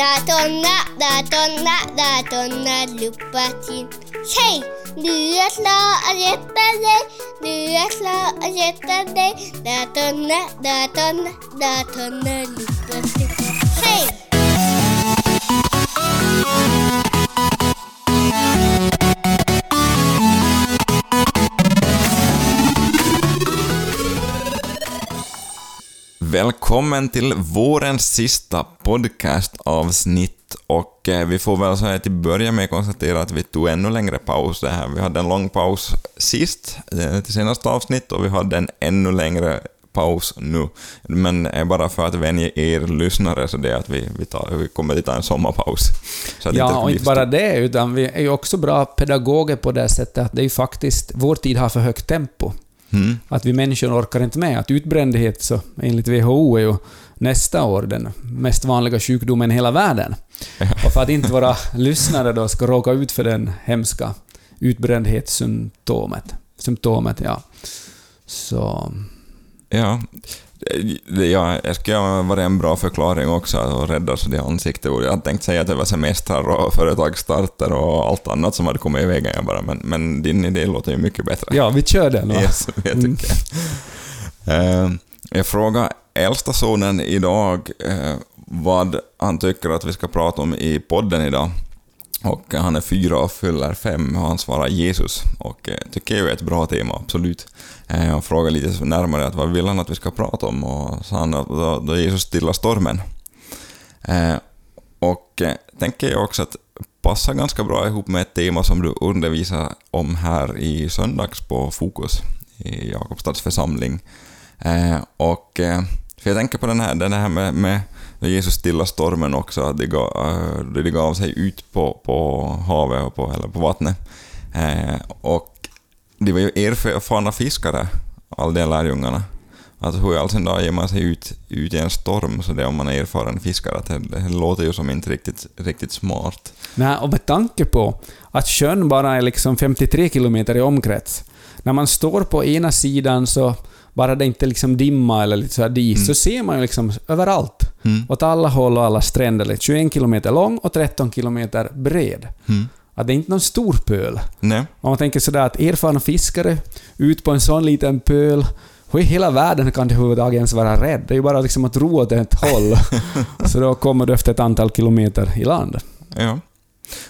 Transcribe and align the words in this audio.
Da 0.00 0.16
donna, 0.26 0.76
da 0.98 1.20
donna, 1.30 1.74
ratonna 1.98 2.86
Lubbati 2.98 3.86
Hei, 4.32 4.62
du 4.96 5.12
er 5.44 5.50
klar 5.56 6.00
og 6.08 6.22
retter 6.22 6.80
deg 6.86 7.20
Du 7.42 7.52
er 7.82 7.92
klar 7.98 8.32
og 8.40 8.48
retter 8.56 9.12
deg 9.18 9.44
Ratonna, 9.68 10.40
ratonna, 10.64 11.36
ratonna 11.60 12.40
Lubbati 12.56 13.49
Välkommen 26.32 27.08
till 27.08 27.34
vårens 27.34 28.14
sista 28.14 28.64
podcastavsnitt 28.82 30.56
och 30.66 31.08
eh, 31.08 31.26
vi 31.26 31.38
får 31.38 31.56
väl 31.56 31.76
så 31.76 31.84
här 31.84 31.98
till 31.98 32.12
början 32.12 32.54
med 32.54 32.70
konstatera 32.70 33.20
att 33.20 33.30
vi 33.30 33.42
tog 33.42 33.68
ännu 33.68 33.90
längre 33.90 34.18
paus 34.18 34.60
det 34.60 34.68
här. 34.68 34.88
Vi 34.88 35.00
hade 35.00 35.20
en 35.20 35.28
lång 35.28 35.48
paus 35.48 35.90
sist, 36.16 36.78
eh, 36.92 37.20
till 37.20 37.34
senaste 37.34 37.68
avsnitt, 37.68 38.12
och 38.12 38.24
vi 38.24 38.28
hade 38.28 38.56
en 38.56 38.68
ännu 38.80 39.12
längre 39.12 39.60
paus 39.92 40.34
nu. 40.36 40.68
Men 41.02 41.46
eh, 41.46 41.64
bara 41.64 41.88
för 41.88 42.06
att 42.06 42.14
vänja 42.14 42.50
er 42.54 42.80
lyssnare 42.80 43.48
så 43.48 43.56
det 43.56 43.72
är 43.72 43.76
att 43.76 43.88
vi, 43.88 44.08
vi, 44.18 44.24
tar, 44.24 44.48
vi 44.58 44.68
kommer 44.68 44.98
att 44.98 45.04
ta 45.04 45.14
en 45.14 45.22
sommarpaus. 45.22 45.80
Ja, 46.52 46.78
och 46.78 46.84
blir 46.84 46.94
inte 46.94 47.04
bara 47.04 47.26
det, 47.26 47.56
utan 47.56 47.94
vi 47.94 48.06
är 48.06 48.20
ju 48.20 48.28
också 48.28 48.56
bra 48.56 48.84
pedagoger 48.84 49.56
på 49.56 49.72
det 49.72 49.88
sättet 49.88 50.24
att 50.24 50.32
det 50.32 50.40
är 50.40 50.44
ju 50.44 50.50
faktiskt, 50.50 51.12
vår 51.14 51.34
tid 51.34 51.56
har 51.56 51.68
för 51.68 51.80
högt 51.80 52.06
tempo. 52.06 52.52
Mm. 52.92 53.18
Att 53.28 53.46
vi 53.46 53.52
människor 53.52 54.00
orkar 54.00 54.22
inte 54.22 54.38
med. 54.38 54.58
Att 54.58 54.70
utbrändhet, 54.70 55.42
så 55.42 55.60
enligt 55.82 56.08
WHO, 56.08 56.56
är 56.56 56.60
ju 56.60 56.74
nästa 57.14 57.64
år 57.64 57.82
den 57.82 58.08
mest 58.22 58.64
vanliga 58.64 59.00
sjukdomen 59.00 59.50
i 59.50 59.54
hela 59.54 59.70
världen. 59.70 60.14
Och 60.86 60.92
för 60.92 61.02
att 61.02 61.08
inte 61.08 61.32
våra 61.32 61.56
lyssnare 61.74 62.32
då 62.32 62.48
ska 62.48 62.66
råka 62.66 62.90
ut 62.90 63.12
för 63.12 63.24
den 63.24 63.50
hemska 63.64 64.14
utbrändhetssymptomet. 64.58 66.34
Symptomet, 66.58 67.20
ja. 67.24 67.42
Så... 68.26 68.92
Ja, 69.68 70.02
ja, 71.06 71.58
jag 71.64 71.76
skulle 71.76 71.96
ha 71.96 72.22
varit 72.22 72.42
en 72.42 72.58
bra 72.58 72.76
förklaring 72.76 73.28
också 73.28 73.58
att 73.58 73.90
rädda 73.90 74.16
så 74.16 74.28
det 74.28 74.40
ansiktet. 74.42 74.92
Jag 75.04 75.24
tänkte 75.24 75.46
säga 75.46 75.60
att 75.60 75.66
det 75.66 75.74
var 75.74 75.84
semestrar 75.84 76.42
och 76.48 76.74
företagsstarter 76.74 77.72
och 77.72 78.08
allt 78.08 78.28
annat 78.28 78.54
som 78.54 78.66
hade 78.66 78.78
kommit 78.78 79.02
i 79.02 79.06
vägen 79.06 79.32
jag 79.34 79.44
bara, 79.44 79.62
men, 79.62 79.80
men 79.84 80.22
din 80.22 80.44
idé 80.44 80.66
låter 80.66 80.92
ju 80.92 80.98
mycket 80.98 81.24
bättre. 81.24 81.56
Ja, 81.56 81.70
vi 81.70 81.82
kör 81.82 82.10
den. 82.10 82.28
va? 82.28 82.40
Yes, 82.42 82.68
jag 82.84 82.86
Mm. 82.94 83.16
tycker. 83.16 83.32
Eh, 84.46 84.90
jag 85.30 85.46
frågar 85.46 85.92
äldsta 86.14 86.52
sonen 86.52 87.00
idag 87.00 87.70
eh, 87.88 88.14
vad 88.34 88.96
han 89.18 89.38
tycker 89.38 89.70
att 89.70 89.84
vi 89.84 89.92
ska 89.92 90.08
prata 90.08 90.42
om 90.42 90.54
i 90.54 90.78
podden 90.88 91.22
idag. 91.22 91.50
Och 92.24 92.54
han 92.54 92.76
är 92.76 92.80
fyra 92.80 93.18
och 93.18 93.32
fyller 93.32 93.74
fem 93.74 94.16
och 94.16 94.26
han 94.28 94.38
svarar 94.38 94.68
Jesus. 94.68 95.22
Och 95.38 95.68
eh, 95.68 95.74
tycker 95.92 96.16
jag 96.16 96.28
är 96.28 96.32
ett 96.32 96.42
bra 96.42 96.66
tema, 96.66 96.94
absolut. 97.04 97.46
Eh, 97.90 98.20
frågade 98.20 98.50
lite 98.50 98.84
närmare 98.84 99.26
att 99.26 99.34
vad 99.34 99.52
vill 99.52 99.66
han 99.66 99.78
att 99.78 99.90
vi 99.90 99.94
ska 99.94 100.10
prata 100.10 100.46
om 100.46 100.64
och 100.64 101.06
sa 101.06 101.18
han 101.18 101.34
att 101.34 101.48
då, 101.48 101.78
då 101.78 101.96
Jesus 101.96 102.22
stilla 102.22 102.52
stormen. 102.52 103.00
Eh, 104.02 104.34
och 104.98 105.42
eh, 105.42 105.54
tänker 105.78 106.10
jag 106.10 106.24
också 106.24 106.42
att 106.42 106.56
passar 107.02 107.34
ganska 107.34 107.64
bra 107.64 107.86
ihop 107.86 108.08
med 108.08 108.22
ett 108.22 108.34
tema 108.34 108.64
som 108.64 108.82
du 108.82 108.94
undervisar 109.00 109.72
om 109.90 110.14
här 110.14 110.58
i 110.58 110.88
söndags 110.88 111.40
på 111.48 111.70
Fokus 111.70 112.20
i 112.56 112.90
Jakobstads 112.90 113.40
församling. 113.40 114.00
Eh, 114.58 114.96
och 115.16 115.60
eh, 115.60 115.82
för 116.18 116.30
jag 116.30 116.36
tänker 116.36 116.58
på 116.58 116.66
den 116.66 116.80
här, 116.80 116.94
den 116.94 117.12
här 117.12 117.28
med, 117.28 117.54
med 117.54 117.80
Jesus 118.20 118.54
stilla 118.54 118.86
stormen 118.86 119.34
också, 119.34 119.62
att 119.62 119.78
det 119.78 119.86
gav, 119.86 120.26
eh, 120.26 120.64
det 120.64 120.90
gav 120.90 121.14
sig 121.14 121.38
ut 121.38 121.72
på, 121.72 122.00
på 122.04 122.46
havet 122.66 123.02
och 123.02 123.14
på, 123.14 123.32
eller 123.32 123.48
på 123.48 123.60
vattnet. 123.60 123.96
Eh, 124.54 125.00
och 125.20 125.49
det 126.20 126.32
var 126.32 126.40
ju 126.40 126.48
erfarna 126.48 127.32
fiskare, 127.32 127.88
all 128.28 128.54
de 128.54 128.66
lärjungarna. 128.66 129.22
Alltså 129.78 130.00
hur 130.00 130.14
i 130.14 130.18
all 130.18 130.30
sin 130.30 130.44
dag 130.44 130.62
ger 130.62 130.72
man 130.72 130.88
sig 130.88 131.02
ut, 131.02 131.32
ut 131.48 131.74
i 131.74 131.78
en 131.78 131.90
storm 131.90 132.42
så 132.42 132.52
det 132.52 132.66
om 132.66 132.74
man 132.74 132.88
är 132.88 133.00
erfaren 133.00 133.40
fiskare? 133.40 133.82
Det, 133.86 133.98
det 133.98 134.28
låter 134.28 134.62
ju 134.62 134.72
som 134.72 134.90
inte 134.90 135.10
riktigt, 135.10 135.46
riktigt 135.56 135.92
smart. 135.92 136.52
Nej, 136.74 136.96
och 136.96 137.10
med 137.10 137.26
tanke 137.26 137.64
på 137.64 138.00
att 138.30 138.48
sjön 138.48 138.88
bara 138.88 139.16
är 139.16 139.22
liksom 139.22 139.56
53 139.56 140.08
kilometer 140.08 140.56
i 140.56 140.60
omkrets. 140.60 141.24
När 141.62 141.72
man 141.72 141.86
står 141.86 142.20
på 142.20 142.44
ena 142.44 142.72
sidan 142.72 143.26
så 143.26 143.54
bara 143.94 144.14
det 144.14 144.24
inte 144.24 144.46
liksom 144.46 144.76
dimma 144.76 145.22
eller 145.22 145.36
lite 145.36 145.54
så 145.54 145.62
här 145.62 145.68
dis, 145.68 146.06
så 146.06 146.14
ser 146.14 146.42
man 146.42 146.56
ju 146.56 146.62
liksom 146.62 146.92
överallt. 147.08 147.72
Mm. 147.82 148.06
Åt 148.08 148.22
alla 148.22 148.48
håll 148.48 148.78
och 148.78 148.84
alla 148.84 149.00
stränder. 149.00 149.44
Liksom 149.44 149.74
21 149.74 149.92
kilometer 149.92 150.32
lång 150.32 150.58
och 150.58 150.72
13 150.72 151.12
kilometer 151.12 151.70
bred. 151.74 152.28
Mm. 152.48 152.68
Att 153.00 153.06
det 153.06 153.12
är 153.12 153.14
inte 153.14 153.30
någon 153.30 153.40
stor 153.40 153.72
pöl. 153.86 154.20
Nej. 154.40 154.64
Om 154.80 154.90
man 154.90 154.98
tänker 154.98 155.20
sådär 155.20 155.40
att 155.40 155.60
erfarna 155.60 156.00
fiskare 156.00 156.56
ut 156.96 157.24
på 157.24 157.30
en 157.30 157.40
sån 157.40 157.64
liten 157.64 158.00
pöl, 158.00 158.46
hur 158.90 159.00
i 159.00 159.02
hela 159.02 159.30
världen 159.30 159.72
kan 159.72 159.88
du 159.88 159.94
överhuvudtaget 159.94 160.36
ens 160.36 160.52
vara 160.52 160.82
rädd? 160.82 161.04
Det 161.08 161.14
är 161.14 161.16
ju 161.16 161.22
bara 161.22 161.40
liksom 161.40 161.64
att 161.64 161.76
ro 161.76 162.00
åt 162.00 162.12
ett 162.12 162.34
håll. 162.34 162.74
så 163.48 163.60
då 163.60 163.74
kommer 163.74 164.06
du 164.06 164.12
efter 164.14 164.32
ett 164.32 164.40
antal 164.40 164.70
kilometer 164.70 165.38
i 165.38 165.44
land. 165.44 165.76
Ja. 166.16 166.38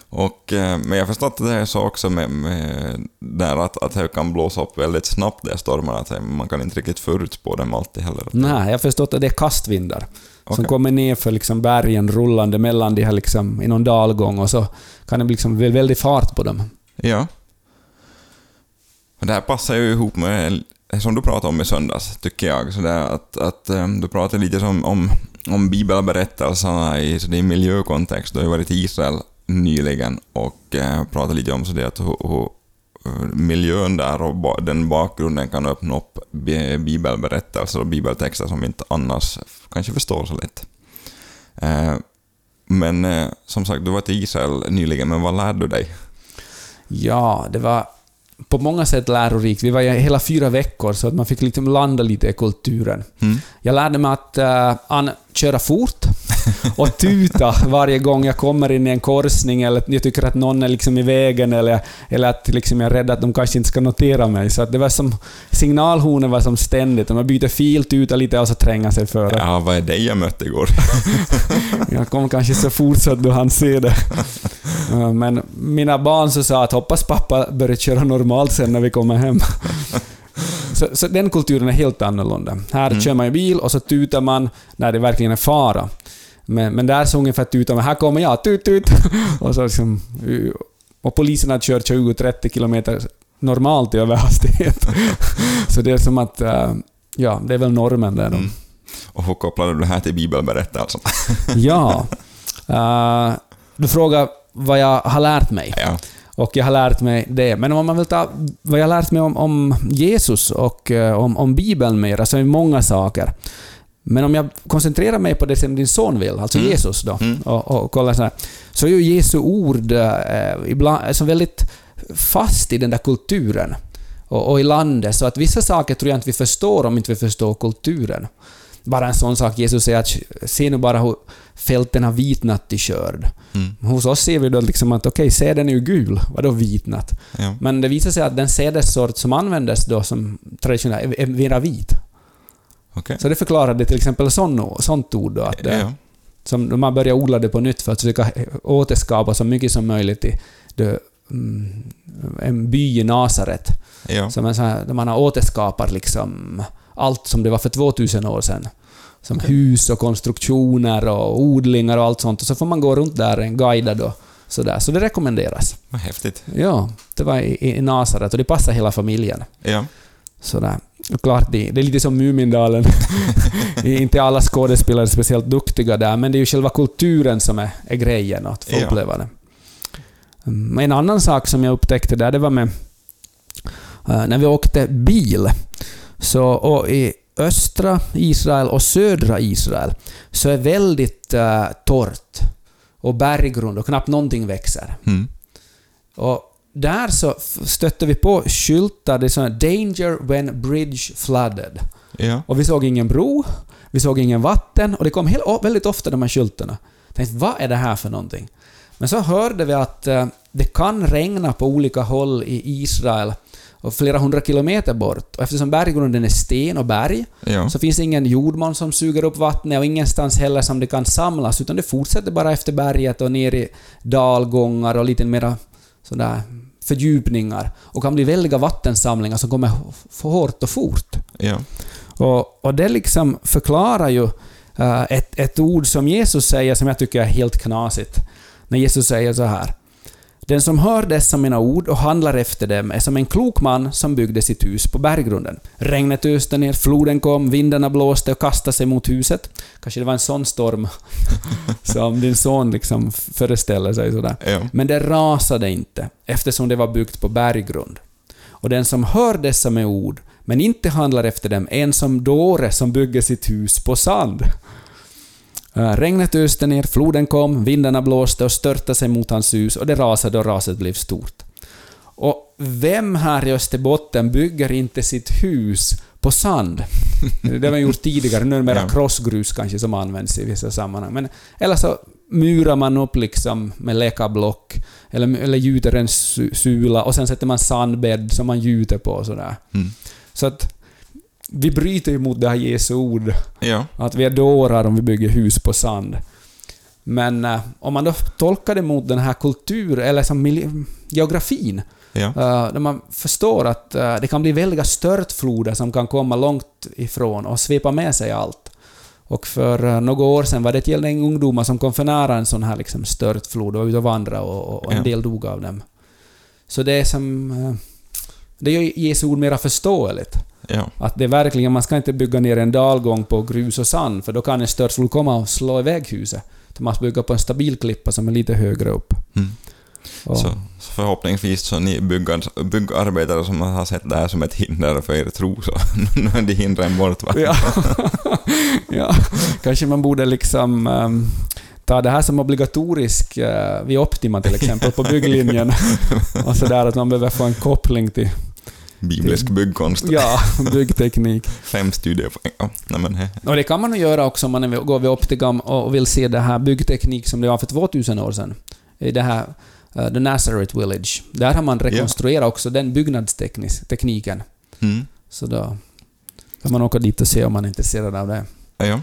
Och, 0.08 0.52
eh, 0.52 0.78
men 0.78 0.98
jag 0.98 1.04
har 1.04 1.06
förstått 1.06 1.40
att 1.40 1.46
det 1.46 1.54
är 1.54 1.64
så 1.64 1.80
också 1.80 2.10
med, 2.10 2.30
med 2.30 3.00
där 3.18 3.56
att, 3.56 3.82
att 3.82 3.94
det 3.94 4.08
kan 4.08 4.32
blåsa 4.32 4.62
upp 4.62 4.78
väldigt 4.78 5.06
snabbt 5.06 5.44
de 5.44 5.58
stormarna, 5.58 5.98
att 5.98 6.12
man 6.22 6.48
kan 6.48 6.62
inte 6.62 6.78
riktigt 6.78 7.00
förutspå 7.00 7.56
dem 7.56 7.74
alltid 7.74 8.02
heller. 8.02 8.28
Nej, 8.30 8.64
jag 8.64 8.72
har 8.72 8.78
förstått 8.78 9.14
att 9.14 9.20
det 9.20 9.26
är 9.26 9.30
kastvindar. 9.30 10.06
Som 10.46 10.52
Okej. 10.52 10.64
kommer 10.64 10.90
ner 10.90 11.14
för 11.14 11.30
liksom 11.30 11.62
bergen 11.62 12.08
rullande 12.08 12.58
mellan 12.58 12.94
de 12.94 13.04
här 13.04 13.12
liksom 13.12 13.62
i 13.62 13.68
någon 13.68 13.84
dalgång 13.84 14.38
och 14.38 14.50
så 14.50 14.66
kan 15.06 15.18
det 15.18 15.24
bli 15.24 15.32
liksom 15.32 15.60
vä- 15.60 15.72
väldig 15.72 15.98
fart 15.98 16.36
på 16.36 16.42
dem. 16.42 16.62
Ja. 16.96 17.26
Och 19.20 19.26
det 19.26 19.32
här 19.32 19.40
passar 19.40 19.74
ju 19.74 19.92
ihop 19.92 20.16
med 20.16 20.62
som 20.98 21.14
du 21.14 21.22
pratade 21.22 21.48
om 21.48 21.60
i 21.60 21.64
söndags, 21.64 22.16
tycker 22.16 22.46
jag. 22.46 22.72
Så 22.72 22.80
det 22.80 22.90
är 22.90 23.00
att, 23.00 23.36
att 23.36 23.70
eh, 23.70 23.88
du 23.88 24.08
pratade 24.08 24.44
lite 24.44 24.60
som, 24.60 24.84
om, 24.84 25.10
om 25.46 25.70
bibelberättelserna 25.70 27.00
i, 27.00 27.20
så 27.20 27.26
det 27.28 27.38
är 27.38 27.42
miljökontext. 27.42 28.32
Du 28.32 28.38
har 28.38 28.44
ju 28.44 28.50
varit 28.50 28.70
i 28.70 28.84
Israel 28.84 29.18
nyligen 29.50 30.20
och 30.32 30.74
eh, 30.74 31.04
pratat 31.04 31.36
lite 31.36 31.52
om 31.52 31.64
så 31.64 31.72
det 31.72 31.86
att 31.86 32.00
hur, 32.00 32.28
hur 32.28 32.48
hur 33.04 33.26
miljön 33.34 33.96
där 33.96 34.22
och 34.22 34.62
den 34.62 34.88
bakgrunden 34.88 35.48
kan 35.48 35.66
öppna 35.66 35.96
upp 35.96 36.18
bi- 36.30 36.78
bibelberättelser 36.78 37.80
och 37.80 37.86
bibeltexter 37.86 38.46
som 38.46 38.60
vi 38.60 38.66
inte 38.66 38.84
annars 38.88 39.38
kanske 39.70 39.92
förstår 39.92 40.24
så 40.24 40.34
lätt. 40.34 40.66
Eh, 41.56 41.94
men 42.66 43.04
eh, 43.04 43.28
som 43.46 43.64
sagt, 43.64 43.84
du 43.84 43.90
var 43.90 44.00
till 44.00 44.22
Israel 44.22 44.64
nyligen, 44.72 45.08
men 45.08 45.22
vad 45.22 45.36
lärde 45.36 45.58
du 45.58 45.66
dig? 45.66 45.88
Ja, 46.88 47.46
det 47.50 47.58
var 47.58 47.88
på 48.48 48.58
många 48.58 48.86
sätt 48.86 49.08
lärorikt. 49.08 49.62
Vi 49.62 49.70
var 49.70 49.80
hela 49.80 50.20
fyra 50.20 50.48
veckor 50.48 50.92
så 50.92 51.08
att 51.08 51.14
man 51.14 51.26
fick 51.26 51.42
liksom 51.42 51.68
landa 51.68 52.02
lite 52.02 52.28
i 52.28 52.32
kulturen. 52.32 53.04
Mm. 53.20 53.38
Jag 53.60 53.74
lärde 53.74 53.98
mig 53.98 54.12
att 54.12 54.38
uh, 54.38 54.80
an, 54.86 55.10
köra 55.36 55.58
fort 55.58 56.06
och 56.76 56.98
tuta 56.98 57.54
varje 57.66 57.98
gång 57.98 58.24
jag 58.24 58.36
kommer 58.36 58.72
in 58.72 58.86
i 58.86 58.90
en 58.90 59.00
korsning 59.00 59.62
eller 59.62 59.82
jag 59.86 60.02
tycker 60.02 60.24
att 60.24 60.34
någon 60.34 60.62
är 60.62 60.68
liksom 60.68 60.98
i 60.98 61.02
vägen 61.02 61.52
eller, 61.52 61.80
eller 62.08 62.28
att 62.28 62.48
liksom 62.48 62.80
jag 62.80 62.90
är 62.90 62.94
rädd 62.94 63.10
att 63.10 63.20
de 63.20 63.32
kanske 63.32 63.58
inte 63.58 63.68
ska 63.68 63.80
notera 63.80 64.26
mig. 64.26 64.50
Så 64.50 64.62
att 64.62 64.72
det 64.72 64.78
var 64.78 64.88
som 64.88 65.14
signalhornen 65.50 66.30
var 66.30 66.40
som 66.40 66.56
ständigt. 66.56 67.10
Om 67.10 67.16
man 67.16 67.26
byter 67.26 67.48
fil, 67.48 67.84
tuta 67.84 68.16
lite 68.16 68.38
och 68.38 68.48
så 68.48 68.54
tränga 68.54 68.92
sig 68.92 69.06
före. 69.06 69.38
Ja, 69.38 69.58
vad 69.58 69.76
är 69.76 69.80
det 69.80 69.96
jag 69.96 70.16
mötte 70.16 70.44
igår? 70.44 70.68
Jag 71.92 72.08
kom 72.08 72.28
kanske 72.28 72.54
så 72.54 72.70
fort 72.70 72.98
så 72.98 73.12
att 73.12 73.22
du 73.22 73.30
hann 73.30 73.50
se 73.50 73.80
det. 73.80 73.94
Men 75.14 75.42
mina 75.54 75.98
barn 75.98 76.30
så 76.30 76.44
sa 76.44 76.64
att 76.64 76.72
hoppas 76.72 77.02
pappa 77.02 77.46
börjar 77.52 77.76
köra 77.76 78.04
normalt 78.04 78.52
sen 78.52 78.72
när 78.72 78.80
vi 78.80 78.90
kommer 78.90 79.16
hem. 79.16 79.40
Så, 80.80 80.96
så 80.96 81.08
den 81.08 81.30
kulturen 81.30 81.68
är 81.68 81.72
helt 81.72 82.02
annorlunda. 82.02 82.56
Här 82.72 83.00
kör 83.00 83.14
man 83.14 83.26
ju 83.26 83.32
bil 83.32 83.58
och 83.58 83.70
så 83.70 83.80
tutar 83.80 84.20
man 84.20 84.50
när 84.76 84.92
det 84.92 84.98
verkligen 84.98 85.32
är 85.32 85.36
fara. 85.36 85.88
Men, 86.46 86.72
men 86.72 86.86
där 86.86 87.04
så 87.04 87.18
ungefär 87.18 87.44
tutar 87.44 87.74
man, 87.74 87.84
här 87.84 87.94
kommer 87.94 88.20
jag, 88.20 88.44
tut 88.44 88.64
tut. 88.64 88.84
Och, 89.40 89.54
så 89.54 89.62
liksom, 89.62 90.00
och 91.02 91.14
poliserna 91.14 91.60
kör 91.60 91.80
20-30 91.80 92.52
kilometer 92.54 93.00
normalt 93.38 93.94
i 93.94 93.98
överhastighet. 93.98 94.86
Så 95.68 95.82
det 95.82 95.90
är 95.90 95.98
som 95.98 96.18
att, 96.18 96.40
eh, 96.40 96.74
ja, 97.16 97.40
det 97.44 97.54
är 97.54 97.58
väl 97.58 97.72
normen 97.72 98.16
där. 98.16 98.26
Mm. 98.26 98.50
Och 99.06 99.24
hur 99.24 99.34
kopplade 99.34 99.74
du 99.74 99.80
det 99.80 99.86
här 99.86 100.00
till 100.00 100.14
bibelberättelsen? 100.14 101.00
Ja. 101.56 102.06
Uh, 102.70 103.36
du 103.76 103.88
frågar 103.88 104.28
vad 104.52 104.78
jag 104.78 105.00
har 105.00 105.20
lärt 105.20 105.50
mig. 105.50 105.74
ja. 105.76 105.98
Och 106.40 106.56
jag 106.56 106.64
har 106.64 106.72
lärt 106.72 107.00
mig 107.00 107.24
det. 107.28 107.56
Men 107.56 107.72
om 107.72 107.86
man 107.86 107.96
vill 107.96 108.06
ta 108.06 108.28
vad 108.62 108.80
jag 108.80 108.84
har 108.88 109.00
lärt 109.02 109.10
mig 109.10 109.22
om, 109.22 109.36
om 109.36 109.74
Jesus 109.90 110.50
och 110.50 110.90
eh, 110.90 111.18
om, 111.18 111.36
om 111.36 111.54
Bibeln 111.54 112.00
mer, 112.00 112.20
är 112.20 112.36
det 112.38 112.44
många 112.44 112.82
saker. 112.82 113.32
Men 114.02 114.24
om 114.24 114.34
jag 114.34 114.48
koncentrerar 114.66 115.18
mig 115.18 115.34
på 115.34 115.46
det 115.46 115.56
som 115.56 115.74
din 115.74 115.88
son 115.88 116.18
vill, 116.20 116.38
alltså 116.38 116.58
Mm. 116.58 116.70
Jesus 116.70 117.02
då, 117.02 117.18
Mm. 117.20 117.40
och, 117.42 117.70
och 117.70 117.90
kollar 117.92 118.12
så 118.12 118.22
här, 118.22 118.30
så 118.72 118.86
är 118.86 118.90
ju 118.90 119.02
Jesu 119.14 119.38
ord 119.38 119.92
eh, 119.92 120.12
ibland 120.66 121.04
alltså 121.04 121.24
väldigt 121.24 121.62
fast 122.14 122.72
i 122.72 122.78
den 122.78 122.90
där 122.90 122.98
kulturen 122.98 123.74
och, 124.28 124.50
och 124.50 124.60
i 124.60 124.62
landet, 124.62 125.14
så 125.16 125.26
att 125.26 125.36
vissa 125.38 125.62
saker 125.62 125.94
tror 125.94 126.08
jag 126.10 126.16
inte 126.16 126.26
vi 126.28 126.32
förstår 126.32 126.86
om 126.86 126.96
inte 126.96 127.12
vi 127.12 127.16
förstår 127.16 127.54
kulturen. 127.54 128.26
Bara 128.84 129.08
en 129.08 129.14
sån 129.14 129.36
sak, 129.36 129.58
Jesus 129.58 129.84
säger 129.84 129.98
att 129.98 130.16
se 130.50 130.70
nu 130.70 130.76
bara 130.76 130.98
hur 131.02 131.14
fälten 131.54 132.04
har 132.04 132.12
vitnat 132.12 132.68
till 132.68 132.78
skörd. 132.78 133.26
Mm. 133.54 133.76
Hos 133.92 134.06
oss 134.06 134.20
ser 134.20 134.38
vi 134.38 134.48
då 134.48 134.60
liksom 134.60 134.92
att 134.92 135.06
okej, 135.06 135.30
säden 135.30 135.68
är 135.68 135.72
ju 135.72 135.80
gul, 135.80 136.20
vadå 136.34 136.50
vitnat? 136.50 137.10
Ja. 137.38 137.54
Men 137.60 137.80
det 137.80 137.88
visar 137.88 138.10
sig 138.10 138.22
att 138.22 138.36
den 138.36 138.48
sädessort 138.48 139.16
som 139.18 139.32
användes 139.32 139.84
då 139.86 140.02
som 140.02 140.38
traditionellt 140.60 141.04
är- 141.04 141.20
är 141.20 141.26
mera 141.26 141.58
vit. 141.60 141.92
Okej. 142.94 143.16
Så 143.20 143.28
det 143.28 143.34
förklarade 143.34 143.84
till 143.84 143.96
exempel 143.96 144.30
sån, 144.30 144.76
sånt 144.80 145.14
ord 145.14 145.32
då, 145.32 145.42
att 145.42 145.62
det, 145.64 145.78
Ja. 145.78 145.92
som 146.44 146.68
de 146.68 146.82
har 146.82 146.90
börjat 146.90 147.14
odla 147.16 147.38
det 147.38 147.48
på 147.48 147.60
nytt 147.60 147.82
för 147.82 147.92
att 147.92 148.00
försöka 148.00 148.30
återskapa 148.62 149.34
så 149.34 149.44
mycket 149.44 149.72
som 149.72 149.86
möjligt 149.86 150.24
i 150.24 150.40
det, 150.74 150.98
mm, 151.30 151.82
en 152.42 152.70
by 152.70 153.00
i 153.00 153.04
Nasaret. 153.04 153.68
Ja. 154.08 154.30
Som 154.30 154.46
en 154.46 154.54
sån 154.54 154.64
här, 154.64 154.84
där 154.84 154.94
man 154.94 155.08
har 155.08 155.18
återskapat 155.18 155.92
liksom 155.92 156.62
allt 157.00 157.26
som 157.26 157.42
det 157.42 157.50
var 157.50 157.58
för 157.58 157.68
2000 157.68 158.26
år 158.26 158.40
sedan. 158.40 158.68
Som 159.22 159.38
hus 159.40 159.90
och 159.90 159.98
konstruktioner 159.98 161.08
och 161.08 161.40
odlingar 161.42 161.96
och 161.98 162.04
allt 162.04 162.20
sånt. 162.20 162.40
Och 162.40 162.46
så 162.46 162.54
får 162.54 162.66
man 162.66 162.80
gå 162.80 162.96
runt 162.96 163.16
där, 163.16 163.38
en 163.38 163.56
guidad 163.56 164.00
och 164.00 164.12
sådär. 164.48 164.78
Så 164.78 164.92
det 164.92 165.00
rekommenderas. 165.00 165.76
Vad 165.88 166.00
häftigt. 166.00 166.42
Ja, 166.54 166.88
det 167.14 167.22
var 167.24 167.38
i, 167.38 167.76
i 167.76 167.80
Nasaret 167.80 168.32
och 168.32 168.38
det 168.38 168.44
passar 168.44 168.72
hela 168.72 168.92
familjen. 168.92 169.44
Ja. 169.62 169.84
Sådär. 170.40 170.78
Och 171.12 171.22
klart, 171.22 171.52
det, 171.52 171.70
det 171.70 171.80
är 171.80 171.82
lite 171.82 172.00
som 172.00 172.16
Mumindalen. 172.16 172.84
inte 173.84 174.22
alla 174.22 174.40
skådespelare 174.40 175.04
är 175.04 175.06
speciellt 175.06 175.46
duktiga 175.46 175.96
där, 175.96 176.16
men 176.16 176.32
det 176.32 176.36
är 176.38 176.40
ju 176.40 176.46
själva 176.46 176.68
kulturen 176.70 177.40
som 177.40 177.58
är, 177.58 177.70
är 177.86 177.96
grejen, 177.96 178.46
att 178.46 178.64
få 178.64 178.76
Ja. 178.80 178.86
uppleva 178.86 179.18
det. 179.18 179.28
Mm, 180.46 180.78
En 180.78 180.92
annan 180.92 181.20
sak 181.20 181.46
som 181.46 181.64
jag 181.64 181.72
upptäckte 181.72 182.16
där, 182.16 182.32
det 182.32 182.38
var 182.38 182.50
med 182.50 182.68
eh, 184.08 184.26
när 184.26 184.38
vi 184.38 184.46
åkte 184.46 184.86
bil. 184.86 185.48
Så, 186.20 186.44
och 186.44 186.88
I 186.88 187.12
östra 187.36 188.00
Israel 188.14 188.68
och 188.68 188.82
södra 188.82 189.40
Israel 189.40 189.94
så 190.30 190.48
är 190.48 190.56
väldigt 190.56 191.34
uh, 191.34 191.66
torrt 191.86 192.38
och 193.00 193.14
berggrund 193.14 193.78
och 193.78 193.86
knappt 193.86 194.08
någonting 194.08 194.46
växer. 194.46 194.94
Mm. 195.06 195.28
Och 196.16 196.42
där 196.72 197.08
så 197.08 197.34
stötte 197.64 198.06
vi 198.06 198.14
på 198.14 198.42
skyltar, 198.46 199.18
det 199.18 199.26
är 199.26 199.28
såna 199.28 199.48
”Danger 199.48 200.26
when 200.26 200.62
bridge 200.62 201.14
flooded”. 201.16 201.78
Ja. 202.16 202.42
Och 202.46 202.60
vi 202.60 202.64
såg 202.64 202.84
ingen 202.84 203.08
bro, 203.08 203.44
vi 203.90 204.00
såg 204.00 204.18
ingen 204.18 204.42
vatten 204.42 204.94
och 204.94 205.04
det 205.04 205.10
kom 205.10 205.26
hel, 205.26 205.40
o- 205.44 205.60
väldigt 205.62 205.86
ofta 205.86 206.10
de 206.10 206.22
här 206.22 206.28
skyltarna. 206.28 206.76
Jag 207.06 207.14
tänkte, 207.16 207.36
vad 207.36 207.54
är 207.58 207.68
det 207.68 207.76
här 207.76 207.96
för 207.96 208.10
någonting? 208.10 208.48
Men 208.98 209.08
så 209.08 209.20
hörde 209.20 209.64
vi 209.64 209.72
att 209.72 210.06
eh, 210.06 210.26
det 210.52 210.64
kan 210.64 211.06
regna 211.06 211.52
på 211.52 211.66
olika 211.66 212.02
håll 212.02 212.42
i 212.42 212.82
Israel 212.82 213.34
och 213.80 213.94
flera 213.94 214.18
hundra 214.18 214.40
kilometer 214.40 214.94
bort. 214.94 215.36
Och 215.36 215.42
eftersom 215.42 215.70
berggrunden 215.70 216.24
är 216.24 216.28
sten 216.28 216.78
och 216.78 216.84
berg 216.84 217.24
Ja. 217.46 217.70
så 217.70 217.78
finns 217.78 217.96
det 217.96 218.02
ingen 218.02 218.26
jordmån 218.26 218.74
som 218.74 218.92
suger 218.92 219.24
upp 219.24 219.36
vattnet 219.36 219.78
och 219.78 219.84
ingenstans 219.84 220.38
heller 220.38 220.62
som 220.62 220.80
det 220.80 220.86
kan 220.86 221.04
samlas, 221.04 221.60
utan 221.60 221.76
det 221.76 221.82
fortsätter 221.82 222.30
bara 222.30 222.52
efter 222.52 222.72
berget 222.72 223.20
och 223.20 223.32
ner 223.32 223.54
i 223.54 223.68
dalgångar 224.02 224.94
och 224.94 225.04
lite 225.04 225.24
mera 225.24 225.56
sådär 226.02 226.42
fördjupningar 226.84 227.70
och 227.78 228.02
kan 228.02 228.14
bli 228.14 228.24
väldiga 228.24 228.58
vattensamlingar 228.58 229.36
som 229.36 229.50
kommer 229.50 229.70
för 230.10 230.28
hårt 230.28 230.62
och 230.62 230.70
fort. 230.70 231.16
Ja. 231.38 231.58
Och, 232.18 232.64
och 232.64 232.74
det 232.74 232.88
liksom 232.88 233.38
förklarar 233.42 234.08
ju 234.08 234.24
eh, 234.76 235.02
ett, 235.10 235.38
ett 235.38 235.58
ord 235.60 235.86
som 235.86 236.08
Jesus 236.08 236.46
säger 236.46 236.74
som 236.74 236.88
jag 236.88 236.98
tycker 236.98 237.20
är 237.20 237.24
helt 237.24 237.58
knasigt. 237.62 238.18
När 238.68 238.78
Jesus 238.78 239.06
säger 239.06 239.32
så 239.32 239.42
här. 239.42 239.74
Den 240.50 240.62
som 240.62 240.78
hör 240.78 241.02
dessa 241.02 241.36
mina 241.36 241.58
ord 241.58 241.88
och 241.88 241.96
handlar 241.96 242.34
efter 242.34 242.66
dem 242.66 242.90
är 242.90 242.98
som 242.98 243.16
en 243.16 243.26
klok 243.26 243.60
man 243.60 243.92
som 243.92 244.14
byggde 244.14 244.42
sitt 244.42 244.64
hus 244.64 244.86
på 244.86 244.98
berggrunden. 244.98 245.60
Regnet 245.76 246.26
öste 246.26 246.58
ner, 246.58 246.72
floden 246.72 247.20
kom, 247.20 247.50
vindarna 247.50 247.90
blåste 247.90 248.32
och 248.32 248.38
kastade 248.38 248.72
sig 248.72 248.86
mot 248.86 249.08
huset. 249.08 249.50
Kanske 249.80 250.00
det 250.00 250.04
var 250.04 250.12
en 250.12 250.18
sån 250.18 250.44
storm 250.44 250.88
som 251.82 252.20
din 252.20 252.36
son 252.36 252.70
liksom 252.70 253.12
föreställer 253.12 253.92
sig 253.92 254.12
sådär. 254.12 254.36
Ja. 254.46 254.60
Men 254.72 254.86
det 254.86 255.00
rasade 255.00 255.70
inte, 255.70 256.10
eftersom 256.26 256.68
det 256.68 256.76
var 256.76 256.88
byggt 256.88 257.20
på 257.20 257.28
berggrund. 257.28 257.98
Och 258.48 258.68
den 258.68 258.84
som 258.84 259.04
hör 259.04 259.38
dessa 259.38 259.70
med 259.70 259.86
ord, 259.86 260.20
men 260.40 260.60
inte 260.60 260.88
handlar 260.88 261.24
efter 261.24 261.48
dem, 261.48 261.68
är 261.70 261.82
en 261.82 261.92
som 261.92 262.24
dåre 262.24 262.72
som 262.72 262.92
bygger 262.92 263.20
sitt 263.20 263.50
hus 263.50 263.84
på 263.84 263.96
sand. 263.96 264.42
Eh, 265.74 265.92
Regnet 265.96 266.34
öste 266.34 266.66
ner, 266.66 266.82
floden 266.82 267.26
kom, 267.26 267.64
vindarna 267.64 268.02
blåste 268.02 268.44
och 268.44 268.52
störtade 268.52 268.94
sig 268.94 269.08
mot 269.08 269.30
hans 269.30 269.54
hus 269.54 269.76
och 269.76 269.86
det 269.86 269.94
rasade 269.94 270.38
och 270.38 270.46
raset 270.46 270.76
blev 270.78 270.92
stort. 270.92 271.42
Och 272.02 272.54
vem 272.58 273.14
här 273.14 273.46
i 273.48 273.52
Österbotten 273.52 274.32
bygger 274.32 274.72
inte 274.72 275.02
sitt 275.02 275.30
hus 275.42 275.90
på 276.20 276.30
sand? 276.30 276.84
Det 277.42 277.66
har 277.66 277.70
man 277.70 277.80
gjort 277.80 278.02
tidigare, 278.02 278.44
nu 278.44 278.56
är 278.56 278.60
det 278.60 278.66
mera 278.66 278.80
Ja. 278.80 278.88
krossgrus 278.88 279.52
kanske 279.52 279.78
som 279.78 279.94
används 279.94 280.38
i 280.38 280.44
vissa 280.44 280.70
sammanhang. 280.70 281.12
Men, 281.12 281.28
eller 281.58 281.76
så 281.76 281.98
murar 282.30 282.76
man 282.76 282.96
upp 282.96 283.16
liksom 283.16 283.72
med 283.76 283.96
lekablock, 283.96 284.74
eller, 285.10 285.38
eller 285.38 285.58
gjuter 285.58 285.94
en 285.94 286.06
su- 286.06 286.54
sula 286.54 287.02
och 287.02 287.14
sen 287.14 287.26
sätter 287.26 287.46
man 287.46 287.58
sandbädd 287.58 288.32
som 288.32 288.46
man 288.46 288.60
gjuter 288.60 288.98
på 288.98 289.10
och 289.10 289.26
sådär. 289.26 289.56
Mm. 289.74 289.90
Så 290.32 290.46
att 290.46 290.74
vi 291.52 291.70
bryter 291.70 292.12
ju 292.12 292.18
mot 292.18 292.40
det 292.40 292.48
här 292.48 292.56
Jesu 292.56 292.94
ord, 292.94 293.32
Ja. 293.60 293.84
att 293.96 294.14
vi 294.14 294.24
är 294.24 294.30
dårar 294.30 294.84
om 294.86 294.94
vi 294.96 295.02
bygger 295.02 295.28
hus 295.28 295.58
på 295.58 295.72
sand. 295.72 296.16
Men 297.04 297.44
eh, 297.44 297.60
om 297.80 297.94
man 297.94 298.04
då 298.04 298.12
tolkar 298.38 298.74
det 298.74 298.82
mot 298.82 299.08
den 299.08 299.18
här 299.18 299.32
kultur 299.32 299.98
eller 299.98 300.22
som 300.22 300.42
miljö, 300.42 300.70
geografin, 301.08 301.82
Ja. 302.12 302.26
eh, 302.26 302.72
där 302.72 302.78
man 302.78 303.00
förstår 303.10 303.64
att 303.66 303.94
eh, 303.94 304.16
det 304.20 304.26
kan 304.26 304.42
bli 304.42 304.52
väldiga 304.52 304.84
störtfloder 304.84 305.74
som 305.74 305.92
kan 305.92 306.06
komma 306.06 306.36
långt 306.36 306.86
ifrån 306.96 307.46
och 307.46 307.60
svepa 307.60 307.90
med 307.92 308.14
sig 308.14 308.30
allt. 308.30 308.70
Och 309.32 309.46
för 309.46 309.84
uh, 309.84 310.00
några 310.00 310.24
år 310.24 310.42
sedan 310.44 310.62
var 310.62 310.72
det 310.72 310.78
ett 310.78 310.88
gäng 310.88 311.24
ungdomar 311.26 311.64
som 311.64 311.78
kom 311.78 311.92
för 311.92 312.04
nära 312.04 312.36
en 312.36 312.46
sån 312.46 312.62
här 312.62 312.76
liksom 312.76 313.04
störtflod 313.04 313.76
och 313.76 313.82
var 313.82 313.88
ute 313.88 313.96
och 313.96 314.02
vandrade 314.02 314.42
och, 314.42 314.64
och, 314.74 314.84
och 314.86 314.92
en 314.92 314.96
Ja. 314.98 315.04
del 315.04 315.22
dog 315.22 315.46
av 315.46 315.60
dem. 315.60 315.82
Så 316.68 316.82
det 316.82 316.92
är 316.92 317.04
som... 317.04 317.50
eh, 317.50 317.74
det 318.58 318.70
gör 318.70 318.98
Jesu 318.98 319.26
ord 319.26 319.38
mera 319.38 319.58
förståeligt. 319.58 320.34
Ja. 320.68 320.90
Att 320.98 321.14
det 321.18 321.26
verkligen, 321.26 321.72
man 321.72 321.82
ska 321.82 321.96
inte 321.96 322.12
bygga 322.12 322.40
ner 322.40 322.56
en 322.56 322.72
dalgång 322.72 323.24
på 323.24 323.42
grus 323.42 323.78
och 323.78 323.86
sand, 323.86 324.24
för 324.24 324.32
då 324.32 324.42
kan 324.42 324.60
en 324.60 324.68
störtflod 324.68 325.10
komma 325.10 325.36
och 325.36 325.48
slå 325.48 325.80
iväg 325.80 326.08
huset. 326.08 326.42
Man 326.78 326.94
ska 326.94 327.04
bygga 327.04 327.22
på 327.22 327.32
en 327.32 327.38
stabil 327.38 327.76
klippa 327.76 328.12
som 328.12 328.28
är 328.28 328.32
lite 328.32 328.54
högre 328.54 328.90
upp. 328.90 329.14
Mm. 329.36 329.50
Så, 330.24 330.34
så 330.34 330.48
förhoppningsvis 330.92 331.62
så 331.62 331.78
ni 331.78 332.00
byggar, 332.00 332.62
byggarbetare 332.64 333.44
som 333.44 333.60
har 333.60 333.84
sett 333.84 334.08
det 334.08 334.16
här 334.16 334.28
som 334.28 334.42
ett 334.42 334.54
hinder 334.54 335.00
för 335.00 335.14
er 335.14 335.30
tro, 335.30 335.62
så 335.62 335.72
nu 336.20 336.30
är 336.38 336.42
det 336.42 336.52
hindren 336.52 336.98
bort 336.98 337.22
va? 337.22 337.32
ja. 337.36 337.54
ja. 338.88 339.14
Kanske 339.62 339.86
man 339.86 340.02
borde 340.02 340.24
liksom 340.24 340.86
ehm, 340.86 341.26
ta 341.84 342.02
det 342.02 342.10
här 342.10 342.22
som 342.22 342.40
obligatorisk 342.40 343.38
uh, 343.38 343.86
vid 343.86 343.98
Optima 343.98 344.40
till 344.40 344.54
exempel, 344.54 344.92
på 344.92 345.02
bygglinjen. 345.02 345.72
och 346.46 346.56
sådär 346.56 346.86
att 346.86 346.94
man 346.94 347.08
behöver 347.08 347.30
få 347.30 347.44
en 347.44 347.54
koppling 347.54 348.10
till 348.10 348.28
Biblisk 349.00 349.50
byggkonst. 349.50 350.04
ja, 350.10 350.40
byggteknik. 350.72 351.46
Fem 351.62 351.92
studiepoäng. 351.92 352.52
Ja, 352.58 352.70
nej 352.88 353.00
men 353.00 353.14
he. 353.14 353.28
Och 353.44 353.56
det 353.56 353.62
kan 353.62 353.80
man 353.80 353.90
nog 353.90 353.98
göra 353.98 354.26
också 354.26 354.46
om 354.46 354.52
man 354.52 354.86
går 354.86 354.98
vid 354.98 355.10
Opticam 355.10 355.60
och 355.60 355.94
vill 355.94 356.06
se 356.06 356.28
det 356.28 356.40
här 356.40 356.58
byggteknik 356.58 357.28
som 357.28 357.40
det 357.40 357.48
var 357.48 357.58
för 357.58 357.66
2000 357.66 358.18
år 358.18 358.32
sedan. 358.32 358.54
I 358.98 359.10
det 359.10 359.22
här 359.22 359.54
uh, 359.96 360.12
The 360.12 360.20
Nazareth 360.20 360.78
Village. 360.78 361.22
Där 361.32 361.54
har 361.54 361.62
man 361.62 361.78
rekonstruerat 361.78 362.48
också 362.48 362.70
den 362.70 362.92
byggnadstekniken. 362.92 364.42
Mm. 364.80 365.06
Så 365.28 365.46
då 365.46 365.76
kan 366.62 366.72
man 366.72 366.82
åka 366.82 366.98
dit 366.98 367.20
och 367.20 367.28
se 367.28 367.44
om 367.44 367.52
man 367.52 367.64
är 367.64 367.68
intresserad 367.68 368.14
av 368.14 368.28
det. 368.28 368.44
Ja, 368.76 368.86
ja. 368.86 369.00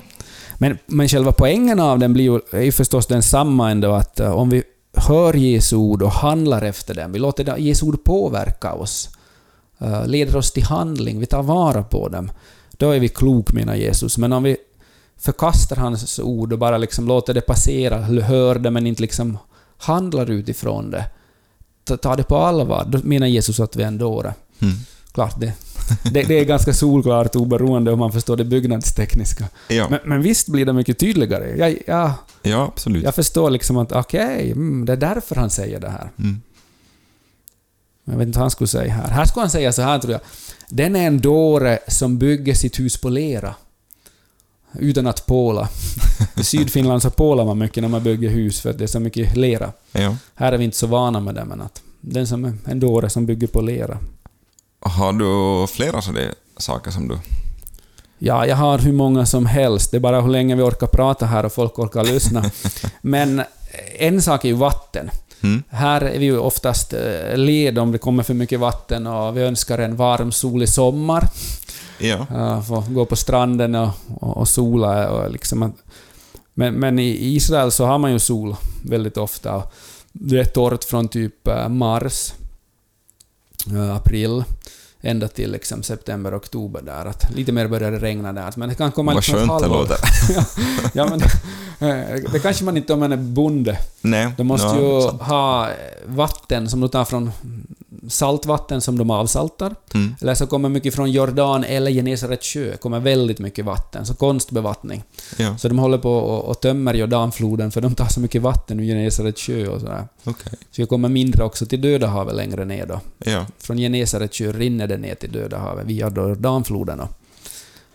Men, 0.58 0.78
men 0.86 1.08
själva 1.08 1.32
poängen 1.32 1.80
av 1.80 2.00
den 2.00 2.14
blir 2.14 2.24
ju, 2.24 2.40
är 2.52 2.64
ju 2.64 2.72
förstås 2.72 3.08
densamma 3.08 3.72
ändå 3.72 3.94
att 3.94 4.20
eh, 4.20 4.32
om 4.32 4.50
vi 4.50 4.64
hör 4.94 5.34
Jesu 5.34 5.76
ord 5.76 6.02
och 6.02 6.12
handlar 6.12 6.62
efter 6.62 6.94
dem, 6.94 7.12
vi 7.12 7.20
låter 7.20 7.58
Jesu 7.58 7.86
ord 7.86 8.04
påverka 8.04 8.74
oss, 8.74 9.10
leder 10.06 10.36
oss 10.36 10.52
till 10.52 10.64
handling, 10.64 11.20
vi 11.20 11.26
tar 11.26 11.44
vara 11.44 11.84
på 11.84 12.10
dem, 12.10 12.32
då 12.72 12.92
är 12.92 13.00
vi 13.00 13.08
klok 13.08 13.54
menar 13.54 13.76
Jesus. 13.76 14.18
Men 14.18 14.34
om 14.34 14.44
vi 14.44 14.58
förkastar 15.20 15.76
hans 15.76 16.20
ord 16.20 16.54
och 16.54 16.60
bara 16.60 16.78
liksom 16.78 17.08
låter 17.08 17.34
det 17.34 17.42
passera, 17.42 18.02
hör 18.02 18.56
det 18.56 18.72
men 18.72 18.88
inte 18.88 19.02
liksom 19.02 19.38
handlar 19.78 20.32
utifrån 20.32 20.92
det, 20.92 21.06
ta- 21.84 21.98
tar 21.98 22.18
det 22.18 22.24
på 22.24 22.38
allvar, 22.38 22.86
då 22.88 23.00
menar 23.04 23.28
Jesus 23.28 23.60
att 23.60 23.76
vi 23.76 23.84
är 23.84 23.88
en 23.88 23.98
dåre. 23.98 24.34
Mm. 24.60 24.76
Klart, 25.12 25.40
det, 25.40 25.54
det, 26.12 26.24
det 26.24 26.40
är 26.40 26.46
ganska 26.46 26.74
solklart 26.74 27.36
oberoende 27.36 27.92
om 27.92 28.00
man 28.00 28.12
förstår 28.12 28.38
det 28.38 28.44
byggnadstekniska. 28.44 29.46
ja. 29.68 29.88
Men, 29.90 30.00
men 30.06 30.22
visst 30.22 30.48
blir 30.48 30.66
det 30.66 30.74
mycket 30.74 31.00
tydligare. 31.00 31.58
Jag, 31.58 31.78
jag, 31.88 32.12
ja 32.42 32.72
absolut. 32.74 33.04
jag 33.04 33.16
förstår 33.16 33.50
liksom 33.50 33.78
att 33.78 33.92
okej, 33.92 34.52
mm, 34.52 34.86
det 34.86 34.94
är 34.94 34.98
därför 34.98 35.36
han 35.36 35.50
säger 35.50 35.80
det 35.80 35.90
här. 35.90 36.12
Mm. 36.20 36.42
Jag 38.12 38.18
vet 38.18 38.28
inte 38.28 38.40
vad 38.40 38.44
han 38.44 38.52
skulle 38.52 38.68
säga 38.68 38.94
här. 38.94 39.08
Här 39.08 39.26
skulle 39.26 39.42
han 39.42 39.50
säga 39.50 39.74
så 39.74 39.82
här 39.82 40.00
tror 40.00 40.12
jag. 40.12 40.22
Den 40.70 40.96
är 40.96 41.08
en 41.08 41.22
dåre 41.22 41.80
som 41.88 42.18
bygger 42.18 42.54
sitt 42.54 42.80
hus 42.80 42.98
på 42.98 43.10
lera. 43.10 43.56
Utan 44.74 45.08
att 45.08 45.26
påla. 45.26 45.70
I 46.36 46.44
Sydfinland 46.44 47.02
så 47.02 47.10
pålar 47.10 47.46
man 47.46 47.58
mycket 47.58 47.84
när 47.84 47.90
man 47.90 48.04
bygger 48.04 48.30
hus 48.30 48.62
för 48.62 48.70
att 48.70 48.78
det 48.78 48.84
är 48.86 48.88
så 48.88 49.00
mycket 49.00 49.36
lera. 49.36 49.72
Ja. 49.92 50.16
Här 50.36 50.52
är 50.52 50.58
vi 50.58 50.64
inte 50.64 50.78
så 50.78 50.88
vana 50.88 51.20
med 51.20 51.36
det, 51.36 51.46
men 51.46 51.62
att 51.62 51.82
den 52.02 52.28
som 52.28 52.46
är 52.46 52.54
en 52.66 52.80
dåre 52.80 53.10
som 53.10 53.26
bygger 53.26 53.48
på 53.48 53.62
lera. 53.62 53.98
Har 54.80 55.14
du 55.14 55.68
flera 55.68 56.02
sådana 56.02 56.32
saker 56.58 56.92
som 56.92 57.08
du 57.08 57.20
Ja, 58.20 58.46
jag 58.46 58.56
har 58.56 58.80
hur 58.80 58.94
många 58.94 59.26
som 59.26 59.46
helst. 59.46 59.92
Det 59.92 59.98
är 59.98 60.02
bara 60.02 60.22
hur 60.22 60.30
länge 60.30 60.56
vi 60.56 60.62
orkar 60.62 60.88
prata 60.88 61.26
här 61.26 61.46
och 61.46 61.54
folk 61.54 61.80
orkar 61.80 62.04
lyssna. 62.04 62.44
Men 63.02 63.42
en 64.00 64.22
sak 64.22 64.46
är 64.46 64.50
ju 64.50 64.56
vatten. 64.56 65.10
Mm. 65.44 65.64
Här 65.70 66.02
är 66.02 66.20
vi 66.20 66.26
ju 66.26 66.38
oftast 66.38 66.94
eh, 66.94 67.38
led 67.38 67.80
om 67.80 67.92
det 67.92 67.98
kommer 67.98 68.24
för 68.24 68.34
mycket 68.34 68.60
vatten 68.60 69.08
och 69.08 69.38
vi 69.38 69.42
önskar 69.42 69.78
en 69.78 69.96
varm, 69.96 70.32
solig 70.32 70.70
sommar. 70.70 71.30
Ja. 72.00 72.26
Få 72.68 72.84
gå 72.90 73.06
på 73.06 73.16
stranden 73.16 73.76
och, 73.76 73.90
och, 74.20 74.38
och 74.38 74.48
sola. 74.50 75.10
Och 75.10 75.32
liksom 75.32 75.74
men, 76.58 76.74
men 76.74 77.00
i 77.00 77.36
Israel 77.36 77.72
så 77.72 77.86
har 77.86 77.98
man 77.98 78.12
ju 78.12 78.20
sol 78.20 78.56
väldigt 78.84 79.18
ofta. 79.18 79.64
Det 80.12 80.40
är 80.40 80.46
torrt 80.46 80.84
från 80.84 81.08
typ 81.08 81.48
eh, 81.48 81.70
mars, 81.70 82.34
eh, 83.74 83.96
april, 83.96 84.44
ända 85.08 85.28
till 85.28 85.52
liksom 85.52 85.84
september, 85.84 86.38
oktober 86.38 86.82
där. 86.82 87.06
Att 87.06 87.36
lite 87.36 87.52
mer 87.52 87.68
börjar 87.68 87.92
det 87.92 88.00
regna 88.00 88.34
där. 88.34 88.54
Men 88.56 88.70
det 88.70 88.76
kan 88.76 88.92
komma 88.92 89.14
Vad 89.14 89.26
skönt 89.26 89.62
det 89.62 89.68
låter. 89.68 89.98
ja, 90.36 90.44
ja, 90.94 91.08
men 91.10 91.22
eh, 91.90 92.32
det 92.32 92.40
kanske 92.40 92.66
man 92.66 92.78
inte 92.78 92.94
om 92.94 93.00
man 93.00 93.12
är 93.12 93.18
bonde. 93.18 93.78
Nej. 94.02 94.34
De 94.38 94.48
måste 94.48 94.68
ja, 94.68 94.76
ju 94.76 95.02
sant. 95.02 95.22
ha 95.22 95.70
vatten 96.06 96.70
som 96.70 96.80
de 96.80 96.90
tar 96.90 97.06
från 97.06 97.32
saltvatten 98.10 98.82
som 98.82 98.98
de 98.98 99.12
avsaltar. 99.12 99.76
Mm. 99.94 100.16
Eller 100.22 100.34
så 100.36 100.48
kommer 100.48 100.70
mycket 100.70 100.96
från 100.96 101.12
Jordan 101.12 101.64
eller 101.64 101.92
Genesarets 101.92 102.48
sjö, 102.54 102.78
kommer 102.78 103.00
väldigt 103.00 103.40
mycket 103.40 103.66
vatten, 103.66 104.06
så 104.06 104.14
konstbevattning. 104.14 105.04
Ja, 105.38 105.58
Så 105.58 105.68
de 105.68 105.80
håller 105.80 105.98
på 105.98 106.12
och, 106.18 106.46
och 106.46 106.62
tömmer 106.62 106.94
Jordanfloden 106.94 107.72
för 107.72 107.82
de 107.82 107.96
tar 107.96 108.08
så 108.08 108.20
mycket 108.20 108.42
vatten 108.42 108.80
ur 108.80 108.84
Genesarets 108.84 109.42
sjö 109.42 109.68
och 109.68 109.80
sådär. 109.82 110.08
okej. 110.24 110.54
Så 110.72 110.82
det 110.82 110.86
kommer 110.86 111.10
mindre 111.10 111.44
också 111.44 111.66
till 111.66 111.82
Döda 111.82 112.08
havet 112.08 112.36
längre 112.36 112.66
ner 112.66 112.86
då. 112.86 113.00
Ja, 113.18 113.46
Från 113.58 113.78
Genesarets 113.78 114.38
sjö 114.38 114.52
rinner 114.52 114.88
det 114.88 114.98
ner 114.98 115.16
till 115.16 115.32
Döda 115.32 115.58
havet 115.58 115.86
via 115.86 116.06
Jordanfloden. 116.16 117.00
Och, 117.00 117.10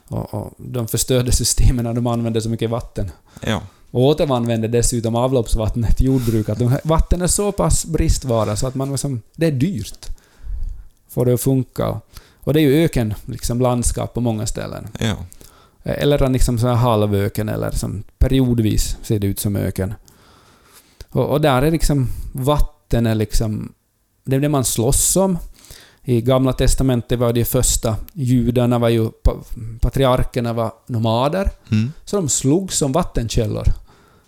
och, 0.09 0.35
och 0.35 0.53
de 0.57 0.89
förstörde 0.89 1.33
systemen 1.43 1.85
när 1.85 1.95
de 1.95 2.07
använde 2.07 2.41
så 2.43 2.49
mycket 2.49 2.71
vatten. 2.71 3.11
ja. 3.41 3.61
Och 3.93 4.01
återanvände 4.03 4.69
dessutom 4.69 5.17
avloppsvattnet 5.17 5.97
till 5.97 6.07
jordbruk. 6.07 6.49
Att 6.49 6.59
de, 6.59 6.79
vatten 6.85 7.23
är 7.23 7.27
så 7.27 7.53
pass 7.53 7.85
bristvara 7.85 8.57
så 8.57 8.67
att 8.67 8.75
man 8.75 8.91
liksom, 8.91 9.23
det 9.37 9.47
är 9.47 9.53
dyrt. 9.53 10.07
Får 11.09 11.27
det 11.27 11.35
att 11.35 11.41
funka. 11.41 12.01
Och 12.41 12.53
det 12.55 12.61
är 12.61 12.63
ju 12.63 12.85
öken, 12.85 13.15
liksom 13.25 13.61
landskap 13.61 14.15
på 14.15 14.21
många 14.21 14.47
ställen. 14.47 14.89
ja. 15.01 15.17
Eller 15.85 16.29
liksom 16.29 16.59
så 16.59 16.67
här 16.67 16.75
halvöken 16.75 17.49
eller 17.49 17.71
som 17.71 18.03
periodvis 18.19 18.97
ser 19.03 19.19
det 19.19 19.27
ut 19.27 19.41
som 19.41 19.57
öken. 19.57 19.95
Och, 21.11 21.27
och 21.31 21.41
där 21.41 21.63
är 21.63 21.71
liksom 21.71 22.09
vatten 22.33 23.07
är 23.07 23.15
liksom, 23.15 23.73
det 24.25 24.37
är 24.37 24.41
det 24.41 24.49
man 24.49 24.65
slåss 24.65 25.17
om. 25.17 25.39
I 26.05 26.21
Gamla 26.21 26.53
Testamentet 26.53 27.19
var 27.19 27.33
det 27.33 27.45
första 27.45 27.97
judarna 28.13 28.79
var 28.79 28.89
ju, 28.89 29.09
pa- 29.11 29.43
patriarkerna 29.81 30.53
var 30.53 30.73
nomader. 30.87 31.51
Mm. 31.71 31.93
Så 32.05 32.17
de 32.17 32.29
slogs 32.29 32.83
om 32.83 32.93
vattenkällor. 32.93 33.67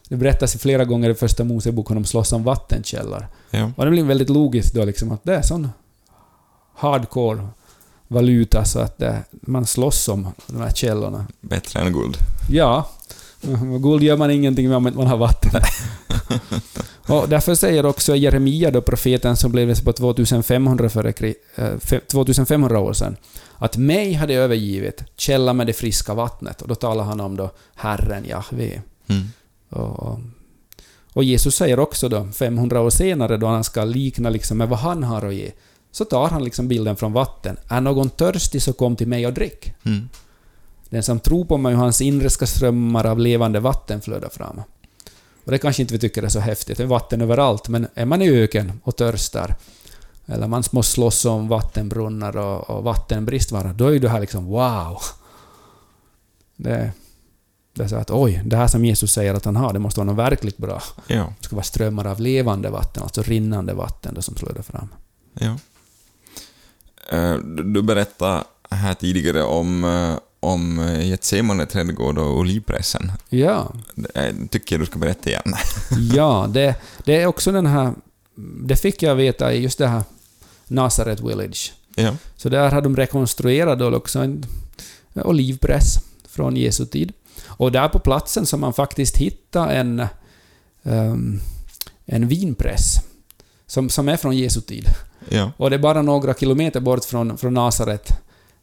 Det 0.09 0.17
berättas 0.17 0.57
flera 0.57 0.85
gånger 0.85 1.11
i 1.11 1.15
Första 1.15 1.45
Mosebok 1.45 1.91
om 1.91 2.05
slåss 2.05 2.33
om 2.33 2.45
vattenkällor. 2.45 3.27
Ja. 3.51 3.71
Och 3.77 3.85
det 3.85 3.91
blir 3.91 4.05
väldigt 4.05 4.29
logiskt 4.31 4.75
då 4.75 4.85
liksom 4.85 5.13
att 5.13 5.25
det 5.25 5.35
är 5.37 5.43
sån 5.43 5.69
hardcore 6.77 7.47
valuta 8.09 8.65
så 8.65 8.79
att 8.79 8.99
det, 8.99 9.25
man 9.31 9.67
slåss 9.67 10.09
om 10.09 10.29
de 10.47 10.61
här 10.61 10.71
källorna. 10.71 11.27
Bättre 11.41 11.81
än 11.81 11.93
guld. 11.93 12.17
Ja, 12.51 12.89
guld 13.83 14.03
gör 14.03 14.17
man 14.17 14.31
ingenting 14.31 14.69
med 14.69 14.77
om 14.77 14.83
man 14.95 15.07
har 15.07 15.17
vatten. 15.17 15.51
och 17.09 17.29
därför 17.29 17.55
säger 17.55 17.87
också 17.87 18.17
Jeremia, 18.17 18.71
då 18.71 18.81
profeten 18.83 19.37
som 19.37 19.53
blev 19.53 19.83
på 19.85 19.93
2500, 19.93 20.89
före, 20.89 21.13
kri- 21.13 21.35
eh, 21.55 21.65
fe- 21.65 22.01
2500 22.11 22.79
år 22.79 22.93
sedan, 22.93 23.17
att 23.59 23.77
mig 23.77 24.13
hade 24.13 24.35
övergivit 24.35 25.05
källa 25.17 25.53
med 25.53 25.67
det 25.67 25.73
friska 25.73 26.15
vattnet. 26.15 26.63
Och 26.63 26.69
då 26.69 26.75
talar 26.75 27.05
han 27.05 27.21
om 27.21 27.37
då 27.37 27.51
Herren 27.75 28.25
Jahve. 28.29 28.83
Mm. 29.09 29.29
Och, 29.69 30.21
och 31.13 31.25
Jesus 31.25 31.57
säger 31.57 31.79
också 31.79 32.09
då, 32.09 32.29
500 32.33 32.81
år 32.81 32.91
senare, 32.91 33.37
då 33.37 33.47
han 33.47 33.65
ska 33.65 33.85
likna 33.85 34.31
liksom 34.31 34.59
med 34.59 34.69
vad 34.69 34.79
han 34.79 35.03
har 35.03 35.27
att 35.27 35.35
ge, 35.35 35.53
så 35.93 36.05
tar 36.05 36.29
han 36.29 36.45
liksom 36.45 36.69
bilden 36.69 36.97
från 36.97 37.13
vatten. 37.13 37.57
Är 37.69 37.81
någon 37.81 38.11
törstig 38.11 38.63
så 38.63 38.73
kom 38.73 38.97
till 38.97 39.09
mig 39.09 39.27
och 39.27 39.33
drick. 39.33 39.75
Mm. 39.83 40.09
Den 40.89 41.03
som 41.03 41.21
tror 41.21 41.45
på 41.45 41.57
mig 41.57 41.75
och 41.75 41.81
hans 41.81 42.01
inre 42.01 42.31
ska 42.31 42.47
strömmar 42.47 43.07
av 43.07 43.19
levande 43.19 43.61
vatten 43.61 44.01
flöda 44.01 44.31
fram. 44.31 44.61
Och 45.45 45.51
det 45.51 45.59
kanske 45.59 45.83
inte 45.83 45.95
vi 45.95 46.01
tycker 46.01 46.23
är 46.23 46.29
så 46.29 46.41
häftigt, 46.41 46.77
det 46.77 46.83
är 46.83 46.87
vatten 46.87 47.21
överallt, 47.21 47.69
men 47.69 47.87
är 47.95 48.05
man 48.05 48.23
i 48.23 48.29
öken 48.29 48.81
och 48.85 48.97
törstar, 48.97 49.57
eller 50.27 50.49
man 50.49 50.63
måste 50.73 50.93
slåss 50.93 51.25
om 51.25 51.49
vattenbrunnar 51.49 52.37
och, 52.37 52.71
och 52.71 52.85
vattenbristvara, 52.85 53.73
då 53.73 53.87
är 53.87 53.93
ju 53.93 53.99
det 53.99 54.09
här 54.09 54.21
liksom 54.21 54.47
wow! 54.47 54.99
Det, 56.57 56.93
det 57.75 57.83
är 57.83 57.89
så 57.89 57.97
att 57.97 58.11
oj, 58.11 58.43
det 58.45 58.57
här 58.57 58.67
som 58.69 58.85
Jesus 58.85 59.13
säger 59.13 59.35
att 59.35 59.45
han 59.45 59.57
har, 59.57 59.73
det 59.73 59.79
måste 59.79 60.01
vara 60.01 60.07
något 60.13 60.19
verkligt 60.19 60.57
bra. 60.57 60.83
Ja. 61.07 61.33
Det 61.41 61.45
ska 61.47 61.57
vara 61.57 61.65
strömmar 61.65 62.05
av 62.07 62.21
levande 62.21 62.71
vatten, 62.71 63.03
alltså 63.03 63.23
rinnande 63.23 63.75
vatten 63.75 64.15
då 64.15 64.23
som 64.23 64.35
flödar 64.35 64.63
fram. 64.63 64.89
Ja. 65.35 65.57
Eh, 67.11 67.35
Du 67.65 67.83
berättade 67.83 68.45
här 68.71 68.95
tidigare 68.95 69.43
om, 69.43 69.85
eh, 69.85 70.15
om 70.41 70.79
eh, 70.79 71.09
Getsemane 71.09 71.67
trädgård 71.67 72.19
och 72.19 72.39
olivpressen. 72.39 73.13
Ja, 73.29 73.73
Det 73.95 74.35
tycker 74.51 74.75
jag 74.75 74.81
du 74.83 74.87
ska 74.87 74.99
berätta 74.99 75.31
igen. 75.31 75.55
ja 76.15 76.47
det, 76.51 76.75
det 77.05 77.23
är 77.23 77.27
också 77.27 77.53
den 77.53 77.67
här... 77.67 77.93
Det 78.65 78.77
fick 78.77 79.03
jag 79.03 79.15
veta 79.15 79.53
i 79.53 79.63
just 79.63 79.79
det 79.79 79.87
här 79.87 80.03
Nazareth 80.67 81.27
Village. 81.27 81.73
Ja. 81.95 82.17
Så 82.37 82.49
där 82.49 82.71
har 82.71 82.81
de 82.83 82.97
rekonstruerat 82.97 83.79
då 83.79 83.95
också 83.97 84.19
en 84.19 84.47
olivpress 85.15 85.95
från 86.29 86.57
Jesu 86.57 86.87
tid. 86.87 87.13
Och 87.47 87.73
där 87.73 87.89
på 87.89 87.99
platsen 87.99 88.47
har 88.53 88.59
man 88.59 88.73
faktiskt 88.73 89.17
hittat 89.17 89.71
en, 89.71 90.07
ehm, 90.83 91.41
en 92.07 92.29
vinpress 92.29 92.97
som, 93.67 93.91
som 93.91 94.09
är 94.09 94.17
från 94.17 94.37
Jesu 94.37 94.61
tid. 94.61 94.89
Ja. 95.29 95.53
Och 95.57 95.71
det 95.71 95.77
är 95.77 95.81
bara 95.81 96.03
några 96.03 96.35
kilometer 96.35 96.81
bort 96.81 97.05
från, 97.05 97.39
från 97.39 97.55
Nasaret 97.55 98.09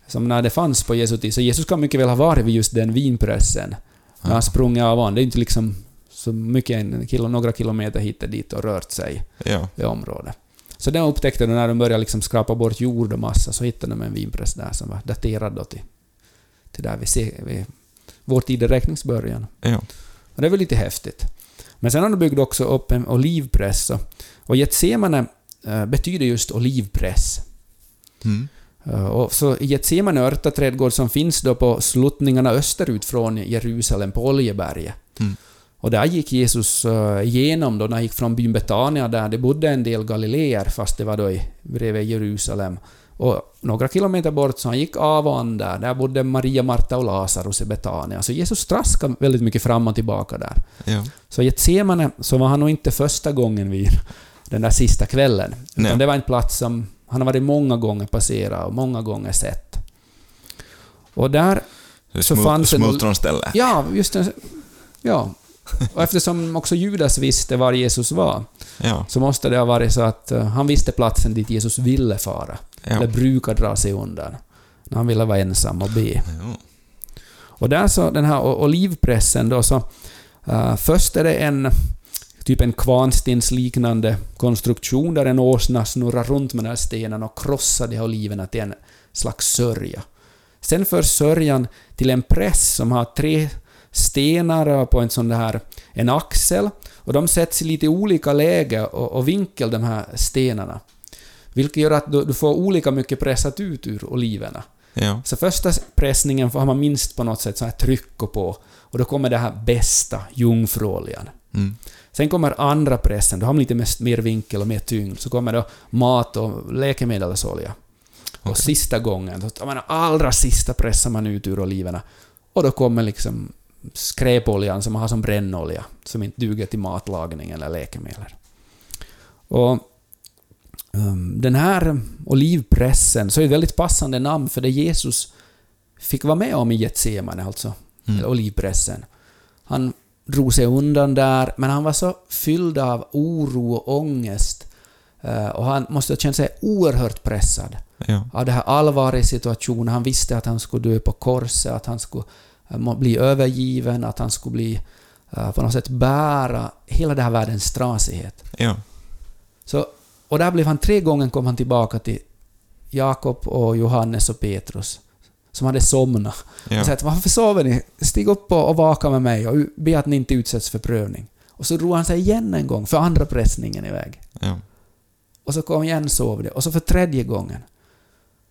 som 0.08 0.28
när 0.28 0.42
det 0.42 0.50
fanns 0.50 0.84
på 0.84 0.96
Jesu 0.96 1.18
tid. 1.18 1.34
Så 1.34 1.42
Jesus 1.42 1.66
kan 1.66 1.80
mycket 1.80 2.00
väl 2.00 2.10
ha 2.10 2.16
varit 2.16 2.46
vid 2.46 2.56
just 2.56 2.76
den 2.76 2.94
vinpressen. 2.94 3.76
När 4.22 4.32
han 4.32 4.42
sprungit 4.42 4.84
av 4.84 5.00
an. 5.00 5.16
Det 5.16 5.22
är 5.22 5.24
inte 5.24 5.40
liksom 5.40 5.76
så 6.10 6.32
mycket, 6.34 6.78
en 6.78 7.08
kilo, 7.08 7.28
några 7.28 7.54
kilometer 7.54 8.00
hit 8.00 8.24
och 8.24 8.30
dit 8.30 8.54
och 8.54 8.64
rört 8.64 8.92
sig 8.92 9.24
Ja. 9.46 9.68
i 9.76 9.84
området. 9.84 10.36
Så 10.78 10.92
den 10.92 11.04
upptäckte 11.04 11.46
de 11.46 11.54
när 11.54 11.68
de 11.68 11.78
började 11.78 11.98
liksom 12.00 12.22
skrapa 12.22 12.56
bort 12.56 12.82
jord 12.82 13.14
och 13.14 13.20
massa, 13.20 13.54
så 13.54 13.64
hittade 13.64 13.94
de 13.94 14.02
en 14.02 14.14
vinpress 14.14 14.54
där 14.54 14.72
som 14.72 14.90
var 14.90 15.00
daterad 15.04 15.54
då 15.54 15.64
till, 15.64 15.82
till 16.72 16.84
där 16.84 16.98
vi 16.98 17.06
ser, 17.06 17.44
vid 17.46 17.66
vår 18.32 18.42
tideräknings 18.42 19.04
början. 19.04 19.48
Ja. 19.62 19.78
Och 20.36 20.42
det 20.42 20.46
är 20.46 20.50
väl 20.50 20.60
lite 20.60 20.76
häftigt. 20.76 21.26
Men 21.80 21.92
sen 21.92 22.04
har 22.04 22.10
de 22.10 22.20
byggt 22.20 22.40
också 22.40 22.64
upp 22.64 22.92
en 22.92 23.08
olivpress. 23.08 23.92
Och, 24.46 24.56
Getsemane 24.56 25.26
eh, 25.68 25.86
betyder 25.86 26.26
just 26.26 26.52
olivpress. 26.52 27.40
Mm. 28.26 28.48
Eh, 28.84 29.06
och 29.06 29.34
så 29.34 29.58
Getsemane 29.60 30.22
örtaträdgård 30.22 30.94
som 30.94 31.10
finns 31.10 31.42
då 31.42 31.56
på 31.56 31.82
sluttningarna 31.82 32.52
österut 32.52 33.06
från 33.06 33.38
Jerusalem 33.38 34.12
på 34.12 34.28
Oljeberget. 34.28 34.96
Mm. 35.20 35.36
Och 35.78 35.92
där 35.92 36.06
gick 36.06 36.32
Jesus 36.32 36.86
eh, 36.86 37.22
igenom 37.24 37.78
då, 37.78 37.86
när 37.86 37.96
han 37.96 38.04
gick 38.04 38.14
från 38.14 38.36
byn 38.36 38.54
Betania 38.54 39.08
där 39.08 39.30
det 39.30 39.38
bodde 39.38 39.70
en 39.70 39.84
del 39.84 40.04
galileer 40.04 40.66
fast 40.66 40.98
det 40.98 41.04
var 41.04 41.18
då 41.18 41.32
i, 41.32 41.42
bredvid 41.62 42.04
Jerusalem. 42.04 42.80
Och 43.22 43.56
några 43.62 43.88
kilometer 43.88 44.32
bort 44.32 44.60
så 44.60 44.68
han 44.70 44.80
gick 44.80 44.96
av 44.98 45.28
och 45.28 45.40
an 45.40 45.58
där, 45.58 45.78
där 45.80 45.94
bodde 45.94 46.24
Maria, 46.24 46.64
Marta 46.64 46.98
och 46.98 47.04
Lazarus 47.04 47.62
i 47.62 47.66
Betania. 47.66 48.22
Så 48.22 48.32
Jesus 48.32 48.66
traskade 48.66 49.16
väldigt 49.20 49.42
mycket 49.42 49.64
fram 49.64 49.88
och 49.88 49.96
tillbaka 49.96 50.38
där. 50.38 50.56
Ja. 50.86 51.04
Så 51.30 51.42
Getsemane 51.44 52.10
så 52.20 52.38
var 52.38 52.48
han 52.48 52.60
nog 52.60 52.70
inte 52.70 52.92
första 52.92 53.32
gången 53.32 53.70
vid 53.72 53.90
den 54.50 54.62
där 54.62 54.70
sista 54.70 55.06
kvällen. 55.06 55.56
Utan 55.72 55.84
Nej. 55.84 55.98
det 55.98 56.06
var 56.06 56.14
en 56.16 56.22
plats 56.22 56.58
som 56.58 56.88
han 57.08 57.22
har 57.22 57.26
varit 57.26 57.44
många 57.44 57.78
gånger 57.78 58.06
passerat 58.06 58.66
och 58.68 58.74
många 58.74 59.02
gånger 59.02 59.32
sett. 59.32 59.76
Och 61.14 61.32
där, 61.32 61.62
Så 62.20 62.36
fanns 62.36 62.74
en- 62.74 62.80
smultronställe. 62.82 63.52
ja, 63.54 63.86
just 63.94 64.14
det, 64.14 64.32
ja. 65.02 65.30
Och 65.94 66.04
eftersom 66.04 66.56
också 66.56 66.76
Judas 66.76 67.18
visste 67.18 67.58
var 67.58 67.74
Jesus 67.74 68.12
var, 68.12 68.44
Ja. 68.78 69.06
så 69.10 69.20
måste 69.20 69.50
det 69.50 69.58
ha 69.58 69.66
varit 69.66 69.94
så 69.94 70.02
att 70.02 70.32
eh, 70.32 70.44
han 70.46 70.68
visste 70.68 70.92
platsen 70.92 71.34
dit 71.34 71.50
Jesus 71.50 71.78
ville 71.80 72.18
fara. 72.18 72.58
Eller 72.84 73.02
Ja. 73.02 73.08
brukar 73.08 73.54
dra 73.54 73.76
sig 73.76 73.92
undan. 73.92 74.36
När 74.84 74.98
han 74.98 75.08
ville 75.08 75.26
vara 75.26 75.40
ensam 75.40 75.82
och 75.82 75.90
be. 75.90 76.14
Ja. 76.14 76.58
Och 77.34 77.70
där 77.70 77.88
så, 77.88 78.12
den 78.12 78.26
här 78.26 78.42
olivpressen 78.42 79.50
då 79.50 79.64
så... 79.64 79.84
eh, 80.46 80.76
först 80.76 81.16
är 81.16 81.24
det 81.24 81.34
en 81.34 81.70
typ 82.44 82.62
en 82.62 82.74
kvarnstensliknande 82.74 84.18
konstruktion 84.38 85.14
där 85.14 85.26
en 85.26 85.40
åsna 85.40 85.86
snurrar 85.86 86.24
runt 86.24 86.54
med 86.54 86.64
den 86.64 86.70
här 86.70 86.76
stenen 86.76 87.24
och 87.24 87.40
krossar 87.40 87.88
de 87.88 87.96
här 87.96 88.04
oliverna 88.04 88.48
till 88.48 88.62
en 88.62 88.74
slags 89.14 89.48
sörja. 89.48 90.02
Sen 90.62 90.86
förs 90.86 91.06
sörjan 91.06 91.68
till 91.96 92.10
en 92.10 92.22
press 92.22 92.76
som 92.76 92.92
har 92.92 93.06
tre 93.06 93.50
stenar 93.92 94.86
på 94.86 95.00
en 95.00 95.10
sån 95.10 95.32
här 95.32 95.60
en 95.94 96.10
axel 96.10 96.70
och 96.98 97.14
de 97.14 97.28
sätts 97.28 97.62
i 97.62 97.66
lite 97.66 97.88
olika 97.88 98.34
läge 98.34 98.86
och, 98.86 99.12
och 99.12 99.28
vinkel 99.28 99.72
de 99.72 99.84
här 99.84 100.06
stenarna. 100.16 100.80
Vilket 101.54 101.78
gör 101.78 101.92
att 101.92 102.12
du, 102.12 102.26
du 102.26 102.34
får 102.34 102.54
olika 102.54 102.92
mycket 102.92 103.20
pressat 103.20 103.60
ut 103.60 103.88
ur 103.88 104.06
oliverna. 104.06 104.64
Ja. 104.94 105.22
Så 105.26 105.38
första 105.38 105.72
pressningen 105.96 106.50
har 106.50 106.66
man 106.66 106.80
minst 106.80 107.16
på 107.16 107.24
något 107.24 107.42
sätt 107.42 107.58
så 107.58 107.66
här 107.66 107.72
tryck 107.72 108.18
på, 108.18 108.58
och 108.68 108.98
då 108.98 109.06
kommer 109.06 109.30
det 109.30 109.38
här 109.38 109.62
bästa, 109.66 110.22
jungfruoljan. 110.34 111.30
Mm. 111.54 111.78
Sen 112.12 112.30
kommer 112.30 112.62
andra 112.62 112.98
pressen, 112.98 113.40
då 113.40 113.46
har 113.46 113.54
man 113.54 113.60
lite 113.60 113.76
mest, 113.76 114.00
mer 114.00 114.18
vinkel 114.18 114.62
och 114.62 114.68
mer 114.68 114.80
tyngd. 114.80 115.20
Så 115.20 115.30
kommer 115.30 115.54
då 115.54 115.68
mat 115.90 116.38
och 116.38 116.74
läkemedelsolja. 116.74 117.74
Och 118.42 118.50
Okej. 118.52 118.64
sista 118.64 119.00
gången, 119.00 119.52
då 119.58 119.66
man 119.66 119.80
allra 119.88 120.32
sista 120.32 120.74
pressar 120.74 121.10
man 121.10 121.28
ut 121.28 121.48
ur 121.48 121.60
oliverna. 121.60 122.02
Och 122.54 122.64
då 122.64 122.72
kommer 122.72 123.04
liksom 123.04 123.52
skräpoljan 123.94 124.82
som 124.82 124.94
man 124.94 125.02
har 125.02 125.08
som 125.08 125.22
brännolja, 125.22 125.86
som 126.04 126.24
inte 126.24 126.42
duger 126.42 126.66
till 126.66 126.80
matlagning 126.80 127.50
eller 127.50 127.70
läkemedel. 127.70 128.26
Och 129.48 129.91
den 131.36 131.56
här 131.56 132.00
olivpressen, 132.26 133.32
så 133.32 133.40
är 133.42 133.44
det 133.44 133.50
väldigt 133.52 133.76
passande 133.76 134.20
namn 134.20 134.50
för 134.50 134.62
det 134.62 134.70
Jesus 134.70 135.34
fick 136.00 136.24
vara 136.24 136.36
med 136.36 136.56
om 136.56 136.72
i 136.72 136.76
Getsemane, 136.76 137.44
alltså 137.44 137.74
Mm. 138.08 138.26
olivpressen. 138.26 139.06
Han 139.64 139.94
drog 140.26 140.54
sig 140.54 140.66
undan 140.66 141.14
där, 141.14 141.54
men 141.58 141.70
han 141.70 141.84
var 141.84 141.94
så 141.94 142.16
fylld 142.30 142.78
av 142.78 143.08
oro 143.12 143.74
och 143.74 143.98
ångest. 144.00 144.68
eh, 145.22 145.48
Och 145.48 145.66
han 145.66 145.86
måste 145.90 146.14
ha 146.14 146.18
känt 146.18 146.36
sig 146.36 146.50
oerhört 146.62 147.24
pressad 147.24 147.78
Ja. 148.08 148.24
av 148.34 148.46
det 148.46 148.52
här 148.52 148.62
allvaret 148.62 149.24
i 149.26 149.28
situationen. 149.28 149.88
Han 149.94 150.04
visste 150.04 150.38
att 150.38 150.46
han 150.46 150.60
skulle 150.60 150.90
dö 150.90 151.00
på 151.00 151.12
korset, 151.12 151.72
att 151.72 151.86
han 151.86 152.00
skulle 152.00 152.24
eh, 152.70 152.96
bli 152.98 153.18
övergiven, 153.18 154.04
att 154.04 154.20
han 154.20 154.32
skulle 154.32 154.54
bli 154.54 154.80
eh, 155.32 155.52
på 155.52 155.62
något 155.62 155.74
sätt 155.74 155.90
bära 155.90 156.72
hela 156.86 157.16
den 157.16 157.24
här 157.24 157.32
världens 157.32 157.72
trasighet. 157.74 158.44
Ja. 158.58 158.76
Så, 159.66 159.86
och 160.32 160.40
där 160.40 160.52
blev 160.52 160.66
han 160.66 160.78
tre 160.78 161.02
gånger 161.02 161.30
kom 161.30 161.46
han 161.46 161.56
tillbaka 161.56 162.00
till 162.00 162.20
Jakob 162.90 163.48
och 163.48 163.78
Johannes 163.78 164.30
och 164.30 164.40
Petrus, 164.40 165.00
som 165.52 165.68
hade 165.68 165.82
somnat. 165.82 166.36
Ja. 166.70 166.80
Och 166.80 166.86
sa 166.86 166.94
att 166.94 167.04
varför 167.04 167.30
sover 167.30 167.64
ni? 167.64 167.82
Stig 168.02 168.28
upp 168.28 168.52
och, 168.52 168.70
och 168.70 168.76
vaka 168.76 169.10
med 169.10 169.22
mig 169.22 169.48
och 169.48 169.58
be 169.76 170.00
att 170.00 170.06
ni 170.06 170.16
inte 170.16 170.34
utsätts 170.34 170.70
för 170.70 170.80
prövning. 170.80 171.28
Och 171.50 171.66
så 171.66 171.78
drog 171.78 171.96
han 171.96 172.06
sig 172.06 172.20
igen 172.20 172.54
en 172.54 172.68
gång, 172.68 172.86
för 172.86 172.98
andra 172.98 173.26
pressningen 173.26 173.86
iväg. 173.86 174.22
Ja. 174.40 174.60
Och 175.44 175.54
så 175.54 175.62
kom 175.62 175.84
igen 175.84 176.10
sov 176.10 176.44
det. 176.44 176.50
Och 176.50 176.64
så 176.64 176.72
för 176.72 176.80
tredje 176.80 177.24
gången. 177.24 177.60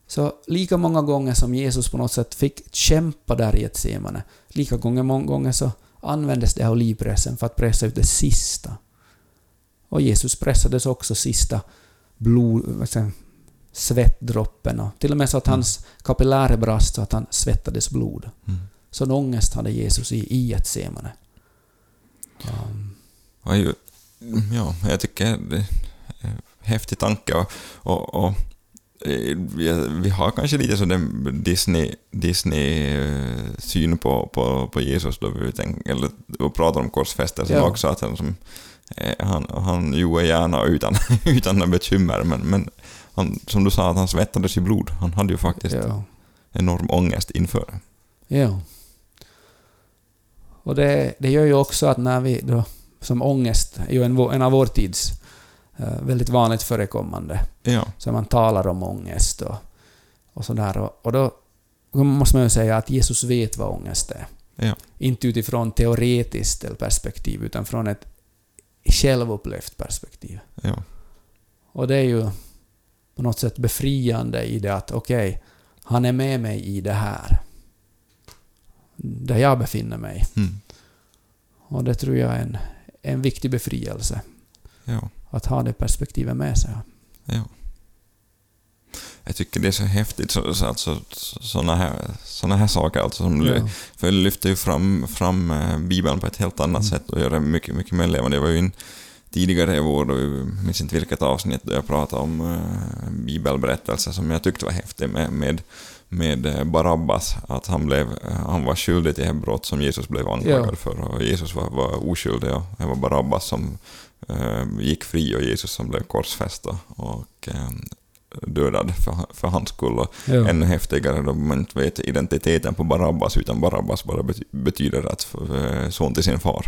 Så 0.07 0.33
lika 0.47 0.77
många 0.77 1.03
gånger 1.03 1.35
som 1.35 1.55
Jesus 1.55 1.89
på 1.89 1.97
något 1.97 2.13
sätt 2.13 2.35
fick 2.35 2.75
kämpa 2.75 3.35
där 3.35 3.57
i 3.57 3.65
ett 3.65 3.77
semane, 3.77 4.23
lika 4.49 4.77
gånger, 4.77 5.03
många 5.03 5.27
gånger 5.27 5.53
så 5.53 5.71
användes 6.01 6.55
det 6.55 6.63
här 6.63 6.71
olivpressen 6.71 7.37
för 7.37 7.47
att 7.47 7.57
pressa 7.57 7.87
ut 7.87 7.95
det 7.95 8.07
sista. 8.07 8.77
Och 9.91 10.01
Jesus 10.01 10.37
pressades 10.37 10.87
också 10.87 11.15
sista 11.15 11.61
blod, 12.17 12.89
säga, 12.89 13.11
svettdroppen 13.73 14.81
och 14.81 14.99
till 14.99 15.11
och 15.11 15.17
med 15.17 15.31
så 15.31 15.39
att 15.39 15.47
hans 15.47 15.87
kapillärer 16.03 16.57
brast 16.57 16.95
så 16.95 17.03
att 17.03 17.13
han 17.13 17.27
svettades 17.31 17.91
blod. 17.91 18.31
Mm. 18.49 18.61
Sån 18.91 19.11
ångest 19.11 19.55
hade 19.55 19.71
Jesus 19.71 20.13
i, 20.13 20.35
i 20.35 20.53
ett 20.53 20.67
semane. 20.67 21.13
Um, 22.43 22.97
ju, 23.55 23.73
ja, 24.53 24.75
jag 24.89 25.01
tycker 25.01 25.25
det 25.25 25.57
är 25.57 25.67
en 26.21 26.43
häftig 26.61 26.99
tanke 26.99 27.35
och, 27.35 27.51
och, 27.83 28.15
och 28.15 28.33
eh, 29.09 29.37
vi, 30.03 30.11
har 30.11 30.31
kanske 30.31 30.59
lite 30.59 30.77
så 30.77 30.85
den 30.85 31.43
Disney, 31.45 31.95
Disney 32.11 32.97
eh, 32.97 33.59
syn 33.59 33.99
på, 33.99 34.31
på, 34.33 34.69
på 34.69 34.81
Jesus 34.81 35.19
då 35.19 35.31
vi 35.31 35.53
tänker, 35.53 35.91
eller 35.91 36.11
och 36.39 36.55
pratar 36.55 36.81
om 36.81 36.91
korsfästelsen 36.91 37.57
Ja. 37.57 37.63
också, 37.63 37.89
att 37.89 38.01
han, 38.01 38.17
som, 38.17 38.37
han, 39.19 39.47
han 39.65 39.93
gjorde 39.93 40.27
gärna 40.27 40.65
utan, 40.65 40.95
utan 41.25 41.57
några 41.57 41.71
bekymmer, 41.71 42.23
men, 42.25 42.41
men 42.41 42.71
han, 43.15 43.39
som 43.47 43.65
du 43.65 43.71
sa, 43.71 43.91
att 43.91 43.97
han 43.97 44.09
svettades 44.09 44.57
i 44.57 44.61
blod. 44.61 44.91
Han 44.91 45.13
hade 45.13 45.33
ju 45.33 45.39
faktiskt 45.39 45.75
ja. 45.75 46.03
enorm 46.53 46.91
ångest 46.91 47.31
inför 47.31 47.65
det. 47.67 47.81
Ja. 48.37 48.61
Och 50.63 50.75
det, 50.75 51.15
det 51.19 51.31
gör 51.31 51.45
ju 51.45 51.55
också 51.55 51.87
att 51.87 51.99
när 51.99 52.21
vi 52.21 52.41
då, 52.41 52.65
som 53.01 53.23
ångest 53.23 53.81
är 53.89 53.93
ju 53.93 54.05
en, 54.05 54.19
en 54.19 54.43
av 54.43 54.53
vår 54.53 54.67
tids 54.67 55.13
eh, 55.77 56.03
väldigt 56.03 56.29
vanligt 56.29 56.63
förekommande, 56.63 57.41
Ja, 57.63 57.87
så 57.99 58.13
man 58.13 58.25
talar 58.25 58.67
om 58.67 58.83
ångest 58.83 59.43
och, 59.43 59.55
och 60.33 60.45
sådär. 60.45 60.79
Och, 60.79 60.99
och 61.03 61.13
då 61.13 61.33
måste 61.93 62.37
man 62.37 62.45
ju 62.45 62.51
säga 62.51 62.77
att 62.77 62.91
Jesus 62.91 63.25
vet 63.25 63.57
vad 63.57 63.69
ångest 63.69 64.11
är. 64.11 64.27
ja, 64.57 64.75
Inte 64.99 65.29
utifrån 65.29 65.73
teoretiskt 65.73 66.79
perspektiv, 66.79 67.45
utan 67.45 67.65
från 67.65 67.87
ett 67.87 68.10
självupplevt 68.85 69.77
perspektiv. 69.77 70.39
ja, 70.63 70.83
Och 71.73 71.89
det 71.89 71.97
är 71.97 72.03
ju 72.05 72.31
på 73.15 73.23
något 73.23 73.39
sätt 73.39 73.59
befriande 73.59 74.45
i 74.45 74.59
det 74.59 74.75
att 74.75 74.91
okej, 74.91 75.43
han 75.85 76.05
är 76.05 76.13
med 76.13 76.41
mig 76.41 76.61
i 76.61 76.81
det 76.81 76.93
här. 76.93 77.41
Där 78.97 79.39
jag 79.39 79.59
befinner 79.59 79.97
mig. 79.97 80.25
mm, 80.37 80.61
Och 81.59 81.85
det 81.85 81.95
tror 81.95 82.17
jag 82.17 82.33
är 82.33 82.43
en, 82.43 82.59
en 83.03 83.23
viktig 83.23 83.51
befrielse. 83.51 84.21
ja. 84.85 85.09
Att 85.31 85.47
ha 85.47 85.63
det 85.63 85.73
perspektivet 85.73 86.37
med 86.37 86.59
sig. 86.59 86.71
Ja. 87.25 87.43
Jag 89.31 89.37
tycker 89.37 89.61
det 89.61 89.69
är 89.69 89.73
så 89.73 89.83
häftigt, 89.83 90.31
så, 90.31 90.55
så, 90.55 90.67
alltså, 90.67 90.99
sådana 91.41 91.75
här, 91.77 91.93
såna 92.25 92.57
här 92.57 92.67
saker. 92.67 93.01
Alltså, 93.01 93.23
som, 93.23 93.47
Ja. 93.47 93.69
För 93.97 94.07
det 94.07 94.13
lyfter 94.13 94.49
ju 94.49 94.57
fram, 94.57 95.07
fram 95.09 95.51
eh, 95.51 95.79
Bibeln 95.79 96.21
på 96.21 96.27
ett 96.27 96.37
helt 96.37 96.61
annat 96.61 96.83
Mm. 96.83 96.91
sätt 96.91 97.11
och 97.11 97.21
gör 97.21 97.31
det 97.31 97.41
mycket, 97.41 97.75
mycket 97.75 97.93
mer 97.93 98.07
levande. 98.07 98.37
Jag 98.37 98.43
var 98.43 98.49
ju 98.49 98.59
in 98.59 98.73
tidigare 99.31 99.77
i 99.77 99.81
år, 99.81 100.05
då, 100.05 100.19
jag 100.21 100.65
minns 100.65 100.81
inte 100.81 100.95
vilket 100.95 101.23
avsnitt, 101.23 101.61
där 101.65 101.75
jag 101.75 101.87
pratade 101.87 102.23
om 102.23 102.41
uh, 102.41 103.11
bibelberättelser 103.11 104.13
som 104.13 104.31
jag 104.31 104.43
tyckte 104.43 104.65
var 104.65 104.73
häftig 104.73 105.09
med, 105.11 105.33
med, 105.33 105.63
med 106.09 106.47
eh, 106.47 106.65
Barabbas. 106.65 107.35
Att 107.49 107.67
han, 107.67 107.87
blev, 107.87 108.07
han 108.47 108.65
var 108.65 108.75
skyldig 108.75 109.15
till 109.15 109.25
ett 109.25 109.37
brott 109.37 109.67
som 109.67 109.81
Jesus 109.83 110.09
blev 110.09 110.29
anklagad 110.29 110.69
Ja. 110.73 110.77
för 110.77 111.01
och 111.01 111.23
Jesus 111.23 111.55
var, 111.55 111.71
var 111.71 112.11
oskyldig. 112.11 112.51
Och 112.53 112.63
det 112.79 112.85
var 112.87 112.97
Barabbas 112.97 113.45
som 113.47 113.79
eh, 114.29 114.65
gick 114.81 115.05
fri 115.05 115.37
och 115.37 115.43
Jesus 115.43 115.71
som 115.71 115.89
blev 115.89 116.03
korsfäst 116.03 116.67
och- 116.97 117.49
eh, 117.49 117.69
dödad 118.43 118.93
för, 119.05 119.15
för 119.35 119.49
hans 119.49 119.69
skull. 119.69 119.99
Och 119.99 120.15
Ja. 120.27 120.49
Ännu 120.49 120.67
häftigare 120.67 121.23
då 121.23 121.35
man 121.35 121.59
inte 121.59 121.79
vet 121.79 121.99
identiteten 121.99 122.75
på 122.75 122.85
Barabbas, 122.85 123.37
utan 123.37 123.61
Barabbas 123.61 124.05
bara 124.05 124.23
bety- 124.23 124.45
betyder 124.51 125.13
att 125.13 125.35
eh, 125.35 125.91
son 125.91 126.15
till 126.15 126.25
sin 126.25 126.39
far. 126.39 126.67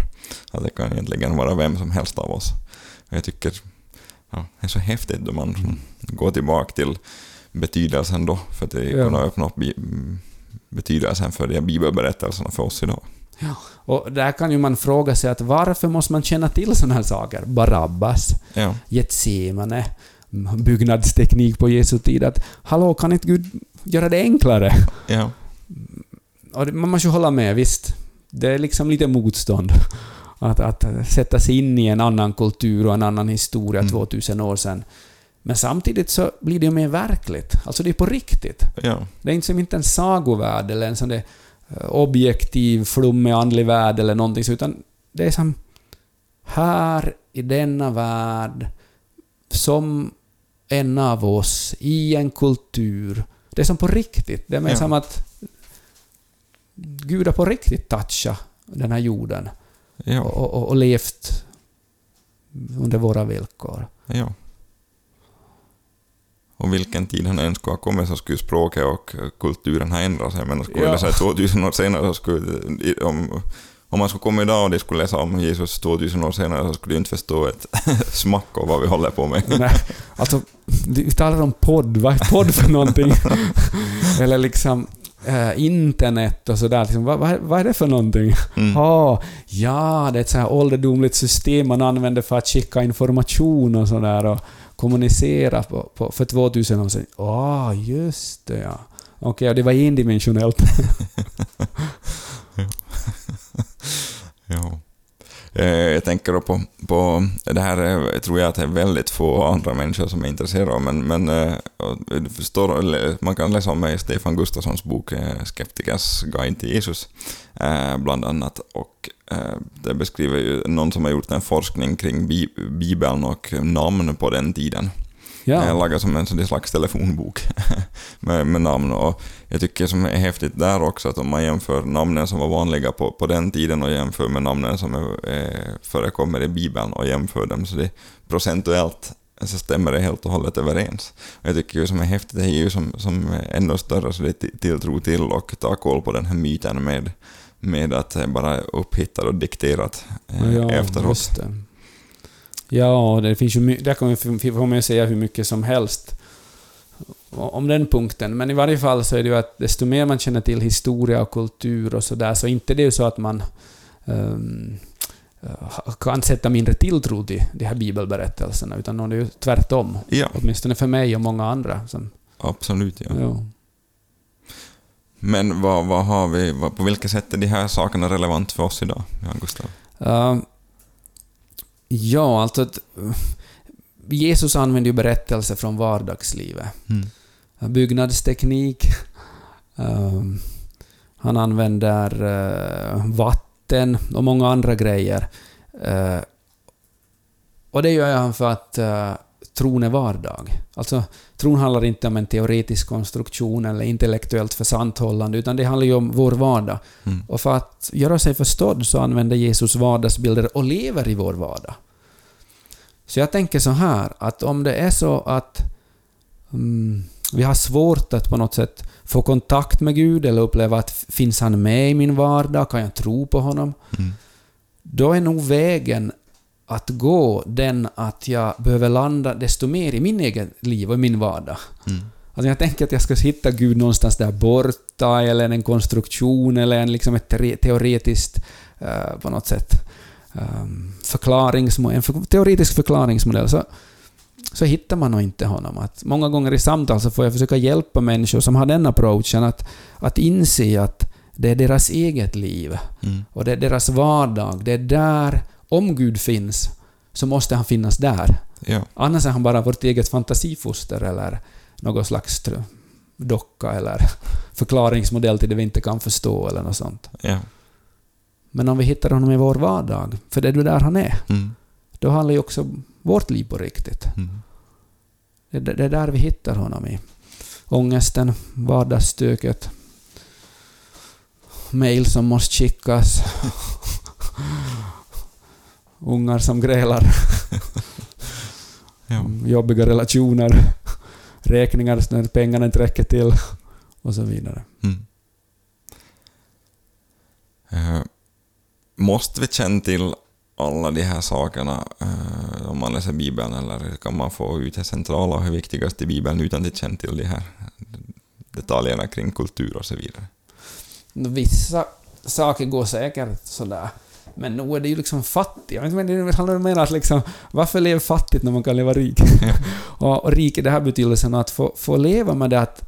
Att 0.53 0.63
det 0.65 0.71
kan 0.71 0.93
egentligen 0.93 1.37
vara 1.37 1.55
vem 1.55 1.77
som 1.79 1.91
helst 1.91 2.19
av 2.19 2.31
oss. 2.31 2.47
Jag 3.09 3.25
tycker 3.25 3.53
ja, 4.31 4.47
det 4.61 4.67
är 4.67 4.69
så 4.69 4.79
häftigt 4.79 5.21
då 5.21 5.33
man 5.33 5.55
Mm. 5.55 5.79
går 6.01 6.31
tillbaka 6.31 6.73
till 6.73 6.99
betydelsen 7.53 8.27
då, 8.27 8.39
för 8.59 8.65
att 8.65 8.71
det 8.71 8.85
Ja. 8.91 9.05
kan 9.05 9.15
öppna 9.17 9.47
upp 9.47 9.57
betydelsen 10.69 11.33
för 11.33 11.47
de 11.47 11.55
här 11.55 11.61
bibelberättelserna 11.61 12.51
för 12.51 12.63
oss 12.63 12.83
idag. 12.83 13.03
Och 13.85 14.13
där 14.13 14.33
kan 14.33 14.51
ju 14.51 14.59
man 14.59 14.77
fråga 14.77 15.17
sig 15.17 15.31
att 15.31 15.41
varför 15.41 15.89
måste 15.89 16.13
man 16.13 16.23
känna 16.23 16.49
till 16.49 16.77
sådana 16.77 16.95
här 16.95 17.03
saker? 17.03 17.43
Barabbas, 17.47 18.29
Ja, 18.55 18.75
Getsemane, 18.89 19.85
byggnadsteknik 20.57 21.59
på 21.59 21.69
Jesu 21.69 21.99
tid. 21.99 22.25
Att 22.25 22.45
hallå, 22.63 22.95
kan 22.95 23.13
inte 23.13 23.27
Gud 23.29 23.47
göra 23.85 24.09
det 24.09 24.21
enklare? 24.21 24.73
ja, 25.07 25.31
Och 26.55 26.67
det- 26.67 26.73
man 26.73 26.91
måste 26.91 27.09
ju 27.09 27.13
hålla 27.13 27.31
med, 27.31 27.55
visst. 27.57 27.95
Det 28.31 28.49
är 28.49 28.59
liksom 28.59 28.91
lite 28.91 29.07
motstånd. 29.07 29.73
Att, 30.39 30.61
att 30.61 30.85
sätta 31.09 31.39
sig 31.41 31.59
in 31.59 31.79
i 31.79 31.87
en 31.87 32.01
annan 32.01 32.33
kultur 32.33 32.87
och 32.87 32.95
en 32.95 33.03
annan 33.03 33.29
historia 33.29 33.81
Mm. 33.81 33.91
2000 33.91 34.41
år 34.41 34.57
sedan. 34.57 34.85
Men 35.43 35.57
samtidigt 35.57 36.11
så 36.11 36.31
blir 36.41 36.59
det 36.61 36.67
ju 36.67 36.73
mer 36.73 36.89
verkligt. 36.89 37.53
Alltså 37.65 37.83
det 37.83 37.89
är 37.91 37.95
på 37.95 38.07
riktigt. 38.07 38.63
ja, 38.83 39.07
Det 39.23 39.31
är 39.31 39.35
inte 39.35 39.47
som 39.47 39.59
inte 39.59 39.77
en 39.77 39.83
sagovärld 39.83 40.71
eller 40.71 40.89
en 40.89 40.97
sån 40.97 41.09
där 41.09 41.23
eh, 41.69 41.87
objektiv, 41.89 42.85
flummig 42.85 43.31
andlig 43.31 43.67
värld 43.67 43.99
eller 44.01 44.15
någonting 44.15 44.45
utan 44.49 44.77
det 45.13 45.25
är 45.25 45.31
som 45.31 45.55
här 46.45 47.15
i 47.33 47.43
denna 47.43 47.91
värld, 47.91 48.67
som 49.51 50.11
en 50.73 50.99
av 50.99 51.25
oss, 51.25 51.75
i 51.79 52.17
en 52.17 52.31
kultur. 52.31 53.25
Det 53.51 53.63
är 53.63 53.67
som 53.67 53.77
på 53.77 53.87
riktigt. 53.87 54.45
Det 54.49 54.57
är 54.57 54.61
mer 54.61 54.71
Ja. 54.71 54.77
som 54.77 54.93
att 54.93 55.25
Gud 57.05 57.27
har 57.27 57.33
på 57.35 57.45
riktigt 57.45 57.89
touchat 57.89 58.41
den 58.67 58.93
här 58.93 58.99
jorden 58.99 59.49
ja, 60.05 60.21
och, 60.21 60.55
och, 60.55 60.69
och 60.69 60.77
levt 60.77 61.45
under 62.81 62.99
våra 62.99 63.25
villkor. 63.25 63.87
ja. 64.07 64.33
Och 66.57 66.73
vilken 66.75 67.07
tid 67.07 67.27
han 67.27 67.39
än 67.39 67.55
skulle 67.55 67.73
ha 67.73 67.79
kommit 67.79 68.09
så 68.09 68.17
skulle 68.17 68.39
språket 68.39 68.85
och 68.85 69.15
kulturen 69.41 69.93
ha 69.93 70.01
ändrat 70.01 70.33
sig. 70.33 70.47
Men 70.47 70.65
skulle 70.65 70.85
Ja. 70.85 70.93
det 70.93 70.99
säga 70.99 71.13
2000 71.13 71.65
år 71.65 71.73
senare 71.73 72.03
så 72.07 72.15
skulle... 72.15 72.95
Om, 73.05 73.41
om 73.93 73.99
man 73.99 74.09
skulle 74.09 74.21
komma 74.21 74.43
idag 74.43 74.65
och 74.65 74.71
de 74.71 74.79
skulle 74.79 75.01
läsa 75.01 75.17
om 75.17 75.41
Jesus 75.41 75.81
2000 75.81 76.25
år 76.25 76.33
senare 76.33 76.69
så 76.69 76.75
skulle 76.75 76.95
de 76.95 76.99
inte 76.99 77.11
förstå 77.11 77.47
ett 77.47 77.67
smack 78.13 78.47
av 78.59 78.69
vad 78.69 78.81
vi 78.81 78.87
håller 78.87 79.11
på 79.11 79.27
med. 79.27 79.43
Nej, 79.59 79.71
alltså, 80.17 80.41
vi 80.89 81.11
talar 81.11 81.43
om 81.43 81.53
podd. 81.53 81.97
Vad 81.97 82.15
är 82.15 82.31
podd 82.31 82.55
för 82.55 82.69
någonting? 82.69 83.13
Eller 84.21 84.39
liksom 84.39 84.87
eh, 85.25 85.65
internet 85.65 86.49
och 86.49 86.59
sådär. 86.59 86.85
Liksom, 86.85 87.05
vad, 87.05 87.19
vad, 87.19 87.39
vad 87.41 87.61
är 87.61 87.65
det 87.65 87.75
för 87.75 87.87
någonting? 87.87 88.33
Mm. 88.57 88.77
Ah, 88.77 89.23
ja, 89.47 90.11
det 90.13 90.19
är 90.19 90.21
ett 90.21 90.31
så 90.31 90.39
här 90.39 90.53
ålderdomligt 90.53 91.15
system 91.15 91.69
man 91.69 91.83
använder 91.83 92.23
för 92.23 92.39
att 92.39 92.49
skicka 92.49 92.83
information 92.83 93.75
och 93.75 93.89
sådär 93.89 94.27
och 94.27 94.41
kommunicera 94.77 95.63
på, 95.63 95.91
på, 95.97 96.13
för 96.13 96.25
2000 96.25 96.81
år 96.81 96.89
sedan. 96.89 97.07
Ah, 97.17 97.73
just 97.73 98.47
det 98.47 98.59
ja. 98.59 98.81
Okej, 99.19 99.49
och 99.49 99.55
det 99.55 99.63
var 99.63 99.73
endimensionellt. 99.73 100.63
Ja. 104.53 104.79
Eh, 105.52 105.52
Eh, 105.63 105.93
jag 105.93 106.05
tänker 106.05 106.33
då 106.33 106.41
på, 106.41 106.61
på 106.89 107.27
det 107.45 107.61
här 107.61 107.87
eh, 107.87 108.19
tror 108.19 108.41
jag 108.41 108.49
att 108.49 108.55
det 108.55 108.63
är 108.63 108.67
väldigt 108.67 109.11
få 109.11 109.45
andra 109.45 109.75
människor 109.75 110.07
som 110.07 110.25
är 110.25 110.29
intresserade 110.29 110.73
av, 110.73 110.83
men, 110.83 111.05
men 111.05 111.29
eh, 111.29 111.55
förstår, 112.37 113.25
man 113.25 113.37
kan 113.37 113.53
läsa 113.53 113.71
om 113.71 113.85
i 113.85 113.99
Stefan 113.99 114.37
Gustafssons 114.37 114.85
bok 114.85 115.13
Skeptikers 115.45 116.23
guide 116.23 116.59
till 116.59 116.69
Jesus, 116.69 117.09
bland 117.99 118.25
annat. 118.25 118.61
Och 118.75 119.11
det 119.75 119.95
beskriver 119.95 120.39
ju 120.39 120.63
någon 120.67 120.93
som 120.93 121.05
har 121.05 121.13
gjort 121.13 121.31
en 121.31 121.41
forskning 121.41 121.97
kring 121.97 122.29
Bibeln 122.79 123.25
och 123.25 123.53
namn 123.63 124.17
på 124.17 124.31
den 124.31 124.53
tiden. 124.53 124.91
Ja. 125.45 125.67
Ja. 125.67 125.75
Lagat 125.75 126.01
som 126.01 126.17
en 126.17 126.47
slags 126.47 126.71
telefonbok 126.73 127.41
med, 128.21 128.47
med 128.47 128.61
namn. 128.61 128.93
Och 128.93 129.23
jag 129.49 129.61
tycker 129.61 129.87
som 129.87 130.05
är 130.05 130.17
häftigt 130.17 130.53
där 130.59 130.83
också 130.83 131.09
att 131.09 131.19
om 131.19 131.29
man 131.29 131.45
jämför 131.45 131.83
namnen 131.83 132.27
som 132.27 132.39
var 132.39 132.49
vanliga 132.49 132.93
på, 132.93 133.11
på 133.13 133.27
den 133.27 133.51
tiden 133.51 133.83
och 133.83 133.91
jämför 133.91 134.29
med 134.29 134.43
namnen 134.43 134.79
som 134.79 134.95
är, 134.95 135.31
eh, 135.37 135.59
förekommer 135.83 136.43
i 136.43 136.49
Bibeln 136.49 136.93
och 136.93 137.07
jämför 137.07 137.47
dem 137.47 137.67
så 137.67 137.77
det 137.77 137.91
procentuellt 138.29 139.13
så 139.41 139.59
stämmer 139.59 139.93
det 139.93 140.01
helt 140.01 140.27
och 140.27 140.33
hållet 140.33 140.59
överens. 140.59 141.13
Och 141.43 141.49
jag 141.49 141.55
tycker 141.57 141.79
ju 141.79 141.87
som 141.87 142.01
är 142.01 142.05
häftigt 142.05 142.39
det 142.39 142.45
är 142.45 142.49
ju 142.49 142.71
som, 142.71 142.93
som 142.97 143.27
ännu 143.51 143.79
större 143.79 144.13
så 144.13 144.23
det 144.23 144.29
är 144.29 144.47
ti- 144.49 144.59
tilltro 144.59 145.01
till 145.01 145.23
och 145.23 145.55
ta 145.59 145.75
koll 145.77 146.03
på 146.03 146.13
den 146.13 146.27
här 146.27 146.35
myten 146.35 146.85
med, 146.85 147.11
med 147.61 147.93
att 147.93 148.17
är 148.17 148.27
bara 148.27 148.59
upphittat 148.61 149.25
och 149.25 149.35
dikterat 149.35 150.05
eh, 150.29 150.55
Ja, 150.55 150.71
efteråt. 150.71 151.39
Ja, 152.75 153.21
det 153.23 153.35
finns 153.35 153.57
ju 153.57 153.77
där 153.77 153.95
kan 153.95 154.69
man, 154.69 154.77
ju 154.77 154.83
säga 154.83 155.07
hur 155.07 155.17
mycket 155.17 155.47
som 155.47 155.63
helst 155.63 156.21
om 157.31 157.69
den 157.69 157.87
punkten. 157.87 158.37
Men 158.37 158.51
i 158.51 158.55
varje 158.55 158.79
fall 158.79 159.05
så 159.05 159.17
är 159.17 159.23
det 159.23 159.29
ju 159.29 159.37
att 159.37 159.59
desto 159.59 159.87
mer 159.87 160.07
man 160.07 160.19
känner 160.19 160.41
till 160.41 160.61
historia 160.61 161.23
och 161.23 161.31
kultur 161.31 161.95
och 161.95 162.05
sådär, 162.05 162.35
så 162.35 162.47
inte 162.47 162.75
det 162.75 162.83
är 162.83 162.85
ju 162.85 162.91
så 162.91 163.05
att 163.05 163.19
man 163.19 163.43
eh, 164.05 164.37
kan 166.01 166.23
sätta 166.23 166.49
mindre 166.49 166.75
tilltro 166.75 167.25
till 167.25 167.43
de 167.53 167.65
här 167.65 167.75
bibelberättelserna, 167.75 168.77
utan 168.77 168.97
det 168.97 169.17
är 169.17 169.21
ju 169.21 169.27
tvärtom. 169.27 169.99
Ja, 170.09 170.29
Åtminstone 170.35 170.75
för 170.75 170.87
mig 170.87 171.15
och 171.15 171.21
många 171.21 171.47
andra. 171.47 171.89
Som, 171.89 172.11
absolut. 172.39 173.01
Ja. 173.01 173.21
ja. 173.21 173.47
Men 175.19 175.61
vad, 175.61 175.87
vad 175.87 176.05
har 176.05 176.29
vi, 176.29 176.53
vad, 176.53 176.77
på 176.77 176.83
vilket 176.83 177.11
sätt 177.11 177.35
är 177.35 177.39
de 177.39 177.47
här 177.47 177.69
sakerna 177.69 178.09
relevant 178.09 178.53
för 178.53 178.63
oss 178.63 178.83
idag, 178.83 179.03
Jan 179.23 179.37
Gustav? 179.41 179.67
Uh, 180.07 180.43
ja, 181.93 182.43
alltså 182.43 182.63
att 182.63 182.79
Jesus 184.09 184.57
använder 184.57 184.89
ju 184.89 184.93
berättelser 184.93 185.55
från 185.55 185.77
vardagslivet. 185.77 186.67
Mm. 186.89 187.07
Byggnadsteknik. 187.73 188.85
um, 189.77 190.41
han 191.17 191.37
använder 191.37 192.23
uh, 192.23 193.07
vatten 193.07 193.99
och 194.15 194.25
många 194.25 194.49
andra 194.49 194.75
grejer. 194.75 195.29
Uh, 195.89 196.21
och 197.71 197.83
det 197.83 197.91
gör 197.91 198.17
han 198.17 198.35
för 198.35 198.51
att 198.51 198.79
uh, 198.79 199.13
tron 199.55 199.83
är 199.83 199.89
vardag. 199.89 200.63
Alltså, 200.75 201.03
tron 201.37 201.59
handlar 201.59 201.85
inte 201.85 202.07
om 202.07 202.17
en 202.17 202.27
teoretisk 202.27 202.89
konstruktion 202.89 203.65
eller 203.65 203.85
intellektuellt 203.85 204.55
försanthållande, 204.55 205.39
utan 205.39 205.57
det 205.57 205.65
handlar 205.65 205.87
ju 205.87 205.95
om 205.95 206.11
vår 206.11 206.33
vardag. 206.33 206.79
Mm. 207.05 207.23
Och 207.29 207.41
för 207.41 207.57
att 207.57 207.91
göra 207.93 208.19
sig 208.19 208.35
förstådd 208.35 208.87
så 208.87 209.01
använder 209.01 209.37
Jesus 209.37 209.77
vardagsbilder 209.77 210.57
och 210.57 210.65
lever 210.65 211.09
i 211.09 211.15
vår 211.15 211.35
vardag. 211.35 211.75
Så 213.07 213.21
jag 213.21 213.33
tänker 213.33 213.59
så 213.59 213.71
här, 213.71 214.13
att 214.19 214.43
om 214.43 214.63
det 214.63 214.75
är 214.75 214.91
så 214.91 215.21
att 215.21 215.59
mm, 216.53 217.05
vi 217.33 217.43
har 217.43 217.55
svårt 217.55 218.13
att 218.13 218.31
på 218.31 218.37
något 218.37 218.55
sätt 218.55 218.83
få 219.05 219.23
kontakt 219.23 219.81
med 219.81 219.95
Gud 219.95 220.27
eller 220.27 220.43
uppleva 220.43 220.79
att 220.79 220.91
finns 221.09 221.41
han 221.41 221.63
med 221.63 221.91
i 221.91 221.95
min 221.95 222.15
vardag, 222.15 222.71
kan 222.71 222.81
jag 222.81 222.95
tro 222.95 223.27
på 223.27 223.41
honom? 223.41 223.75
Mm. 223.99 224.13
Då 224.83 225.13
är 225.13 225.21
nog 225.21 225.41
vägen 225.41 226.13
att 226.75 226.91
gå 226.91 227.43
den 227.47 227.89
att 227.95 228.29
jag 228.29 228.55
behöver 228.59 228.89
landa 228.89 229.35
desto 229.35 229.67
mer 229.67 229.95
i 229.95 230.01
min 230.01 230.21
egen 230.21 230.51
liv 230.61 230.89
och 230.89 230.95
i 230.95 230.99
min 230.99 231.19
vardag. 231.19 231.57
Mm. 231.87 232.01
Alltså 232.35 232.49
jag 232.49 232.59
tänker 232.59 232.85
att 232.85 232.93
jag 232.93 233.03
ska 233.03 233.15
hitta 233.15 233.51
Gud 233.51 233.77
någonstans 233.77 234.17
där 234.17 234.33
borta, 234.33 235.23
eller 235.23 235.45
en 235.51 235.63
konstruktion, 235.63 236.57
eller 236.57 236.79
en, 236.79 236.93
liksom 236.93 237.15
ett 237.15 237.29
te- 237.29 237.57
teoretiskt, 237.57 238.43
eh, 238.79 239.19
på 239.23 239.31
något 239.31 239.47
sätt, 239.47 239.73
um, 240.33 240.93
förklaringsmo- 241.05 241.93
en 241.93 242.03
för, 242.03 242.13
teoretisk 242.29 242.75
förklaringsmodell, 242.75 243.49
så, 243.49 243.65
så 244.53 244.65
hittar 244.65 244.97
man 244.97 245.11
nog 245.11 245.23
inte 245.23 245.47
honom. 245.47 245.79
Att 245.79 246.05
många 246.05 246.29
gånger 246.29 246.53
i 246.55 246.59
samtal 246.59 247.01
så 247.01 247.11
får 247.11 247.25
jag 247.25 247.33
försöka 247.33 247.57
hjälpa 247.57 248.01
människor 248.01 248.41
som 248.41 248.57
har 248.57 248.67
den 248.67 248.87
approachen 248.87 249.45
att, 249.45 249.69
att 249.97 250.19
inse 250.19 250.81
att 250.83 251.13
det 251.37 251.51
är 251.51 251.55
deras 251.57 251.91
eget 251.91 252.35
liv, 252.37 252.79
Mm. 253.03 253.25
och 253.33 253.45
det 253.45 253.53
är 253.53 253.57
deras 253.57 253.89
vardag. 253.89 254.61
Det 254.65 254.73
är 254.73 254.79
där, 254.79 255.43
om 255.73 255.95
Gud 255.95 256.21
finns, 256.21 256.71
så 257.13 257.27
måste 257.27 257.55
han 257.57 257.65
finnas 257.65 257.97
där. 257.97 258.41
Ja. 258.61 258.81
Annars 258.95 259.27
är 259.27 259.31
han 259.31 259.43
bara 259.43 259.61
vårt 259.61 259.85
eget 259.85 260.09
fantasifoster 260.09 261.01
eller 261.03 261.41
någon 261.81 262.05
slags 262.05 262.43
docka 263.17 263.73
eller 263.73 263.97
förklaringsmodell 264.55 265.39
till 265.39 265.49
det 265.49 265.55
vi 265.55 265.63
inte 265.63 265.81
kan 265.81 266.01
förstå 266.01 266.49
eller 266.49 266.63
något 266.63 266.77
sånt. 266.77 267.09
Ja. 267.21 267.39
Men 268.51 268.69
om 268.69 268.79
vi 268.79 268.85
hittar 268.85 269.11
honom 269.11 269.31
i 269.33 269.37
vår 269.37 269.55
vardag, 269.55 270.19
för 270.31 270.41
det 270.41 270.49
är 270.49 270.53
där 270.53 270.81
han 270.81 270.97
är, 270.97 271.19
Mm. 271.29 271.55
då 271.99 272.11
handlar 272.11 272.33
ju 272.33 272.39
också 272.39 272.67
vårt 273.03 273.31
liv 273.31 273.45
på 273.49 273.59
riktigt. 273.59 274.05
Mm. 274.17 274.43
Det, 275.51 275.61
det, 275.61 275.75
det 275.75 275.85
är 275.85 275.89
där 275.89 276.09
vi 276.09 276.19
hittar 276.19 276.55
honom 276.55 276.87
i. 276.87 276.99
Ångesten, 277.69 278.33
vardagsstöket, 278.55 279.71
mail 281.71 282.07
som 282.07 282.25
måste 282.25 282.55
skickas, 282.55 283.23
ungar 286.05 286.39
som 286.39 286.61
grälar. 286.61 287.03
Ja. 289.07 289.19
Mm, 289.19 289.47
jobbiga 289.47 289.87
relationer, 289.87 290.75
räkningar 291.43 292.03
när 292.11 292.25
pengarna 292.25 292.67
inte 292.67 292.79
räcker 292.79 293.03
till 293.03 293.33
och 294.03 294.15
så 294.15 294.23
vidare. 294.23 294.63
Mm. 294.83 295.07
Eh, 297.69 298.03
måste 298.97 299.41
vi 299.41 299.47
känna 299.47 299.81
till 299.81 300.15
alla 300.57 300.91
de 300.91 301.03
här 301.03 301.21
sakerna 301.21 301.89
eh, 302.01 302.71
om 302.71 302.79
man 302.79 302.93
läser 302.93 303.13
Bibeln, 303.13 303.55
eller 303.55 303.97
kan 303.97 304.17
man 304.17 304.31
få 304.31 304.61
ut 304.61 304.75
det 304.75 304.85
centrala 304.85 305.37
och 305.37 305.45
det 305.45 305.51
viktigaste 305.51 306.05
i 306.05 306.07
Bibeln 306.07 306.41
utan 306.41 306.67
att 306.67 306.77
känna 306.77 306.97
till 306.97 307.17
de 307.17 307.25
här 307.25 307.43
detaljerna 308.51 309.07
kring 309.07 309.31
kultur 309.31 309.77
och 309.77 309.85
så 309.85 309.97
vidare? 309.97 310.25
Vissa 311.13 311.85
saker 312.25 312.65
går 312.65 312.85
säkert 312.85 313.47
sådär, 313.47 313.89
men 314.35 314.57
nog 314.57 314.77
är 314.77 314.81
det 314.81 314.89
ju 314.89 314.97
liksom 314.97 315.23
fattigt. 315.23 315.71
Jag 315.73 315.83
det 316.07 316.35
handlar 316.37 316.59
mer 316.59 316.79
att 316.79 316.91
liksom, 316.91 317.21
varför 317.53 317.81
leva 317.81 318.01
fattigt 318.01 318.43
när 318.45 318.53
man 318.53 318.63
kan 318.63 318.77
leva 318.77 318.93
rik? 318.93 319.21
och, 319.99 320.25
och 320.25 320.33
rik 320.33 320.59
i 320.59 320.61
den 320.61 320.73
här 320.73 320.81
betydelsen 320.81 321.35
att 321.35 321.51
få, 321.51 321.73
få 321.77 321.97
leva 321.97 322.35
med 322.35 322.51
det 322.51 322.61
att, 322.61 322.83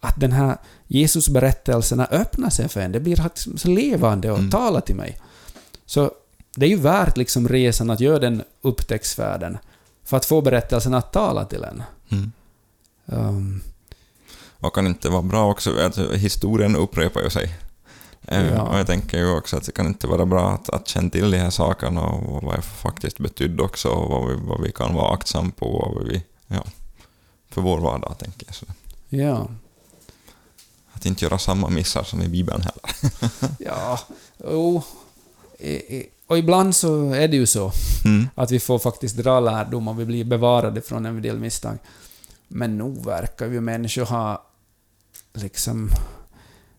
att 0.00 0.20
den 0.20 0.32
här 0.32 0.56
Jesus-berättelserna 0.86 2.06
öppnar 2.10 2.50
sig 2.50 2.68
för 2.68 2.80
en. 2.80 2.92
Det 2.92 3.00
blir 3.00 3.20
att- 3.26 3.46
så 3.56 3.68
levande 3.68 4.30
och 4.30 4.38
Mm. 4.38 4.50
talar 4.50 4.80
till 4.80 4.96
mig. 4.96 5.18
Så 5.86 6.10
det 6.56 6.66
är 6.66 6.70
ju 6.70 6.76
värt 6.76 7.16
liksom 7.16 7.48
resan 7.48 7.90
att 7.90 8.00
göra 8.00 8.18
den 8.18 8.42
upptäcktsfärden 8.62 9.58
för 10.04 10.16
att 10.16 10.24
få 10.24 10.40
berättelsen 10.40 10.94
att 10.94 11.12
tala 11.12 11.44
till 11.44 11.64
en. 11.64 11.82
Mm. 12.10 12.32
Um, 13.06 13.60
Och 14.60 14.74
kan 14.74 14.86
inte 14.86 15.08
vara 15.08 15.22
bra 15.22 15.50
också, 15.50 15.70
att 15.86 15.98
historien 15.98 16.76
upprepar 16.76 17.20
ju 17.20 17.30
sig. 17.30 17.54
Eh, 18.28 18.46
Ja. 18.54 18.62
Och 18.62 18.78
jag 18.78 18.86
tänker 18.86 19.18
ju 19.18 19.36
också 19.36 19.56
att 19.56 19.64
det 19.64 19.72
kan 19.72 19.86
inte 19.86 20.06
vara 20.06 20.26
bra 20.26 20.50
att, 20.50 20.68
att 20.70 20.88
känna 20.88 21.10
till 21.10 21.30
de 21.30 21.38
här 21.38 21.50
sakerna 21.50 22.00
och 22.06 22.42
vad 22.42 22.56
det 22.56 22.62
faktiskt 22.62 23.18
betydde 23.18 23.62
också 23.62 23.88
och 23.88 24.08
vad 24.10 24.28
vi, 24.28 24.36
vad 24.46 24.60
vi 24.60 24.72
kan 24.72 24.94
vara 24.94 25.14
aktsam 25.14 25.50
på 25.50 25.66
och 25.66 25.94
vad 25.94 26.08
vi, 26.08 26.24
ja, 26.46 26.64
för 27.50 27.60
vår 27.62 27.78
vardag 27.80 28.18
tänker 28.18 28.46
jag. 28.46 28.54
Så 28.54 28.66
ja. 29.08 29.48
att 30.92 31.06
inte 31.06 31.24
göra 31.24 31.38
samma 31.38 31.68
missar 31.68 32.02
som 32.04 32.22
i 32.22 32.28
Bibeln 32.28 32.62
heller. 32.62 33.12
Ja, 33.58 33.98
jo. 34.50 34.82
Och 36.26 36.38
ibland 36.38 36.76
så 36.76 37.10
är 37.12 37.28
det 37.28 37.36
ju 37.36 37.46
så 37.46 37.72
Mm. 38.04 38.28
att 38.34 38.50
vi 38.50 38.60
får 38.60 38.78
faktiskt 38.78 39.16
dra 39.16 39.40
lärdom 39.40 39.88
och 39.88 40.00
vi 40.00 40.04
blir 40.04 40.24
bevarade 40.24 40.80
från 40.82 41.06
en 41.06 41.22
del 41.22 41.38
misstag. 41.38 41.78
Men 42.48 42.78
nog 42.78 43.04
verkar 43.04 43.46
ju 43.46 43.60
människor 43.60 44.04
ha 44.04 44.46
liksom 45.34 45.90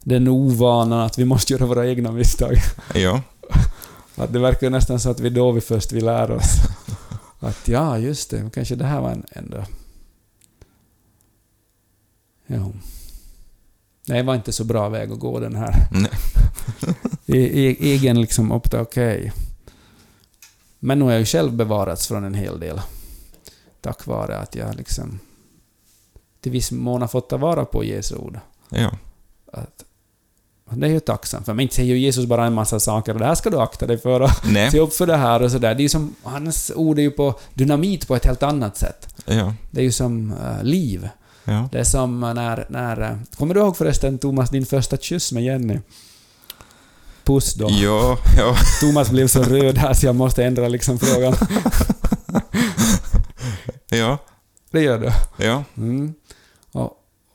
den 0.03 0.27
ovanan 0.27 0.99
att 0.99 1.17
vi 1.17 1.25
måste 1.25 1.53
göra 1.53 1.65
våra 1.65 1.87
egna 1.87 2.11
misstag. 2.11 2.57
Ja, 2.95 3.21
Att 4.15 4.33
det 4.33 4.39
verkar 4.39 4.69
nästan 4.69 4.99
så 4.99 5.09
att 5.09 5.19
vi 5.19 5.29
då 5.29 5.51
vi 5.51 5.61
först 5.61 5.91
vill 5.91 6.05
lära 6.05 6.35
oss 6.35 6.55
att 7.39 7.67
ja, 7.67 7.97
just 7.97 8.29
det, 8.29 8.49
kanske 8.53 8.75
det 8.75 8.85
här 8.85 9.01
var 9.01 9.11
en 9.11 9.25
ändå... 9.31 9.65
Ja. 12.47 12.71
Nej, 14.07 14.17
det 14.17 14.23
var 14.23 14.35
inte 14.35 14.51
så 14.51 14.63
bra 14.63 14.89
väg 14.89 15.11
att 15.11 15.19
gå 15.19 15.39
den 15.39 15.55
här. 15.55 15.87
nej. 15.91 16.11
E- 17.25 17.59
e- 17.59 17.77
egen 17.79 18.21
liksom 18.21 18.51
upptag, 18.51 18.81
okej. 18.81 19.31
Men 20.79 20.99
nu 20.99 21.05
har 21.05 21.11
jag 21.11 21.19
ju 21.19 21.25
själv 21.25 21.53
bevarats 21.53 22.07
från 22.07 22.23
en 22.23 22.33
hel 22.33 22.59
del. 22.59 22.81
Tack 23.81 24.05
vare 24.05 24.37
att 24.37 24.55
jag 24.55 24.75
liksom 24.75 25.19
till 26.41 26.51
viss 26.51 26.71
mån 26.71 27.01
har 27.01 27.07
fått 27.07 27.29
ta 27.29 27.37
vara 27.37 27.65
på 27.65 27.83
Jesu 27.83 28.15
ord. 28.15 28.39
Ja. 28.69 28.97
Att, 29.51 29.85
det 30.75 30.87
är 30.87 30.91
ju 30.91 30.99
tacksamt 30.99 31.45
för. 31.45 31.53
Men 31.53 31.63
inte 31.63 31.75
säger 31.75 31.95
ju 31.95 31.99
Jesus 31.99 32.25
bara 32.25 32.45
en 32.45 32.53
massa 32.53 32.79
saker 32.79 33.13
det 33.13 33.25
här 33.25 33.35
ska 33.35 33.49
du 33.49 33.59
akta 33.59 33.87
dig 33.87 33.97
för 33.97 34.19
och 34.19 34.29
Nej. 34.45 34.71
se 34.71 34.79
upp 34.79 34.93
för 34.93 35.07
det 35.07 35.17
här 35.17 35.41
och 35.41 35.51
sådär. 35.51 35.75
Det 35.75 35.81
är 35.81 35.83
ju 35.83 35.89
som, 35.89 36.15
hans 36.23 36.71
ord 36.75 36.99
är 36.99 37.03
ju 37.03 37.11
på 37.11 37.39
dynamit 37.53 38.07
på 38.07 38.15
ett 38.15 38.25
helt 38.25 38.43
annat 38.43 38.77
sätt. 38.77 39.07
Ja. 39.25 39.53
Det 39.71 39.79
är 39.81 39.85
ju 39.85 39.91
som 39.91 40.31
eh, 40.31 40.63
liv. 40.63 41.09
Ja. 41.45 41.69
Det 41.71 41.79
är 41.79 41.83
som 41.83 42.19
när, 42.19 42.65
när... 42.69 43.01
eh, 43.01 43.17
Kommer 43.37 43.53
du 43.53 43.59
ihåg 43.59 43.77
förresten 43.77 44.17
Thomas 44.17 44.49
din 44.49 44.65
första 44.65 44.97
kyss 44.97 45.31
med 45.31 45.43
Jenny? 45.43 45.79
Puss 47.23 47.53
då. 47.53 47.67
Ja, 47.71 48.17
ja. 48.37 48.55
Thomas 48.81 49.09
blev 49.09 49.27
så 49.27 49.43
röd 49.43 49.77
här 49.77 49.93
så 49.93 50.05
jag 50.05 50.15
måste 50.15 50.43
ändra 50.45 50.67
liksom 50.67 50.99
frågan. 50.99 51.33
Ja. 53.89 54.17
Det 54.71 54.81
gör 54.81 54.99
du. 54.99 55.11
Ja. 55.45 55.63
Mm. 55.77 56.13
Och, 56.71 56.91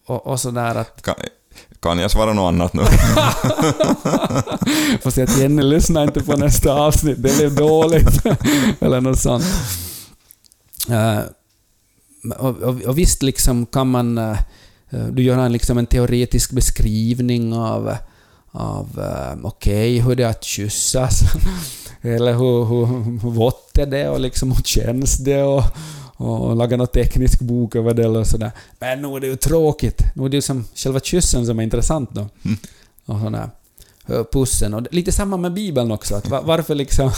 och, 0.07 0.27
och 0.27 0.41
sådär 0.41 0.75
att... 0.75 1.03
Kan, 1.03 1.15
kan 1.83 1.99
jag 1.99 2.11
svara 2.11 2.33
något 2.33 2.49
annat 2.49 2.73
nu? 2.73 2.83
Får 5.03 5.11
se 5.11 5.23
att 5.23 5.39
Jenny 5.39 5.63
lyssnar 5.63 6.03
inte 6.03 6.21
på 6.21 6.37
nästa 6.37 6.73
avsnitt, 6.73 7.23
det 7.23 7.37
blev 7.37 7.55
dåligt. 7.55 8.27
Eller 8.81 9.01
något 9.01 9.19
sånt. 9.19 9.45
Eh, 10.91 11.19
och, 12.39 12.57
och, 12.57 12.83
och 12.83 12.99
visst 12.99 13.23
liksom 13.23 13.67
kan 13.67 13.91
man... 13.91 14.19
eh, 14.19 14.37
du 14.91 15.23
gör 15.23 15.39
en, 15.39 15.53
liksom 15.53 15.79
en 15.79 15.87
teoretisk 15.87 16.51
beskrivning 16.51 17.55
av, 17.55 17.97
av 18.53 18.99
uh, 18.99 19.47
okej, 19.47 20.01
hur 20.01 20.15
det 20.15 20.23
är 20.23 20.29
att 20.29 20.45
kyssas. 20.45 21.21
Eller 22.01 22.33
hur, 22.33 22.65
hur, 22.65 22.87
hur 23.23 23.31
vått 23.31 23.79
är 23.79 23.87
det 23.87 24.09
och 24.09 24.21
liksom 24.21 24.53
hur 24.53 24.63
känns 24.63 25.19
det 25.19 25.43
och, 25.43 25.65
och 26.19 26.57
laga 26.57 26.77
någon 26.77 26.87
teknisk 26.87 27.41
bok 27.41 27.77
över 27.77 27.95
det 27.95 28.09
och 28.09 28.27
sådär. 28.27 28.51
Men 28.79 29.03
nu 29.03 29.09
är 29.17 29.21
det 29.21 29.27
ju 29.27 29.37
tråkigt. 29.37 30.03
Nu 30.15 30.25
är 30.25 30.29
det 30.29 30.37
ju 30.37 30.43
som 30.43 30.65
själva 30.75 31.01
kyssen 31.01 31.47
som 31.47 31.59
är 31.59 31.63
intressant 31.63 32.11
då. 32.13 32.29
Och 33.07 33.21
sådär. 33.21 33.51
Pussen. 34.33 34.75
Och 34.75 34.87
lite 34.91 35.13
samma 35.13 35.37
med 35.37 35.53
Bibeln 35.53 35.93
också. 35.93 36.15
Att 36.15 36.29
va- 36.29 36.43
varför 36.45 36.75
liksom 36.75 37.11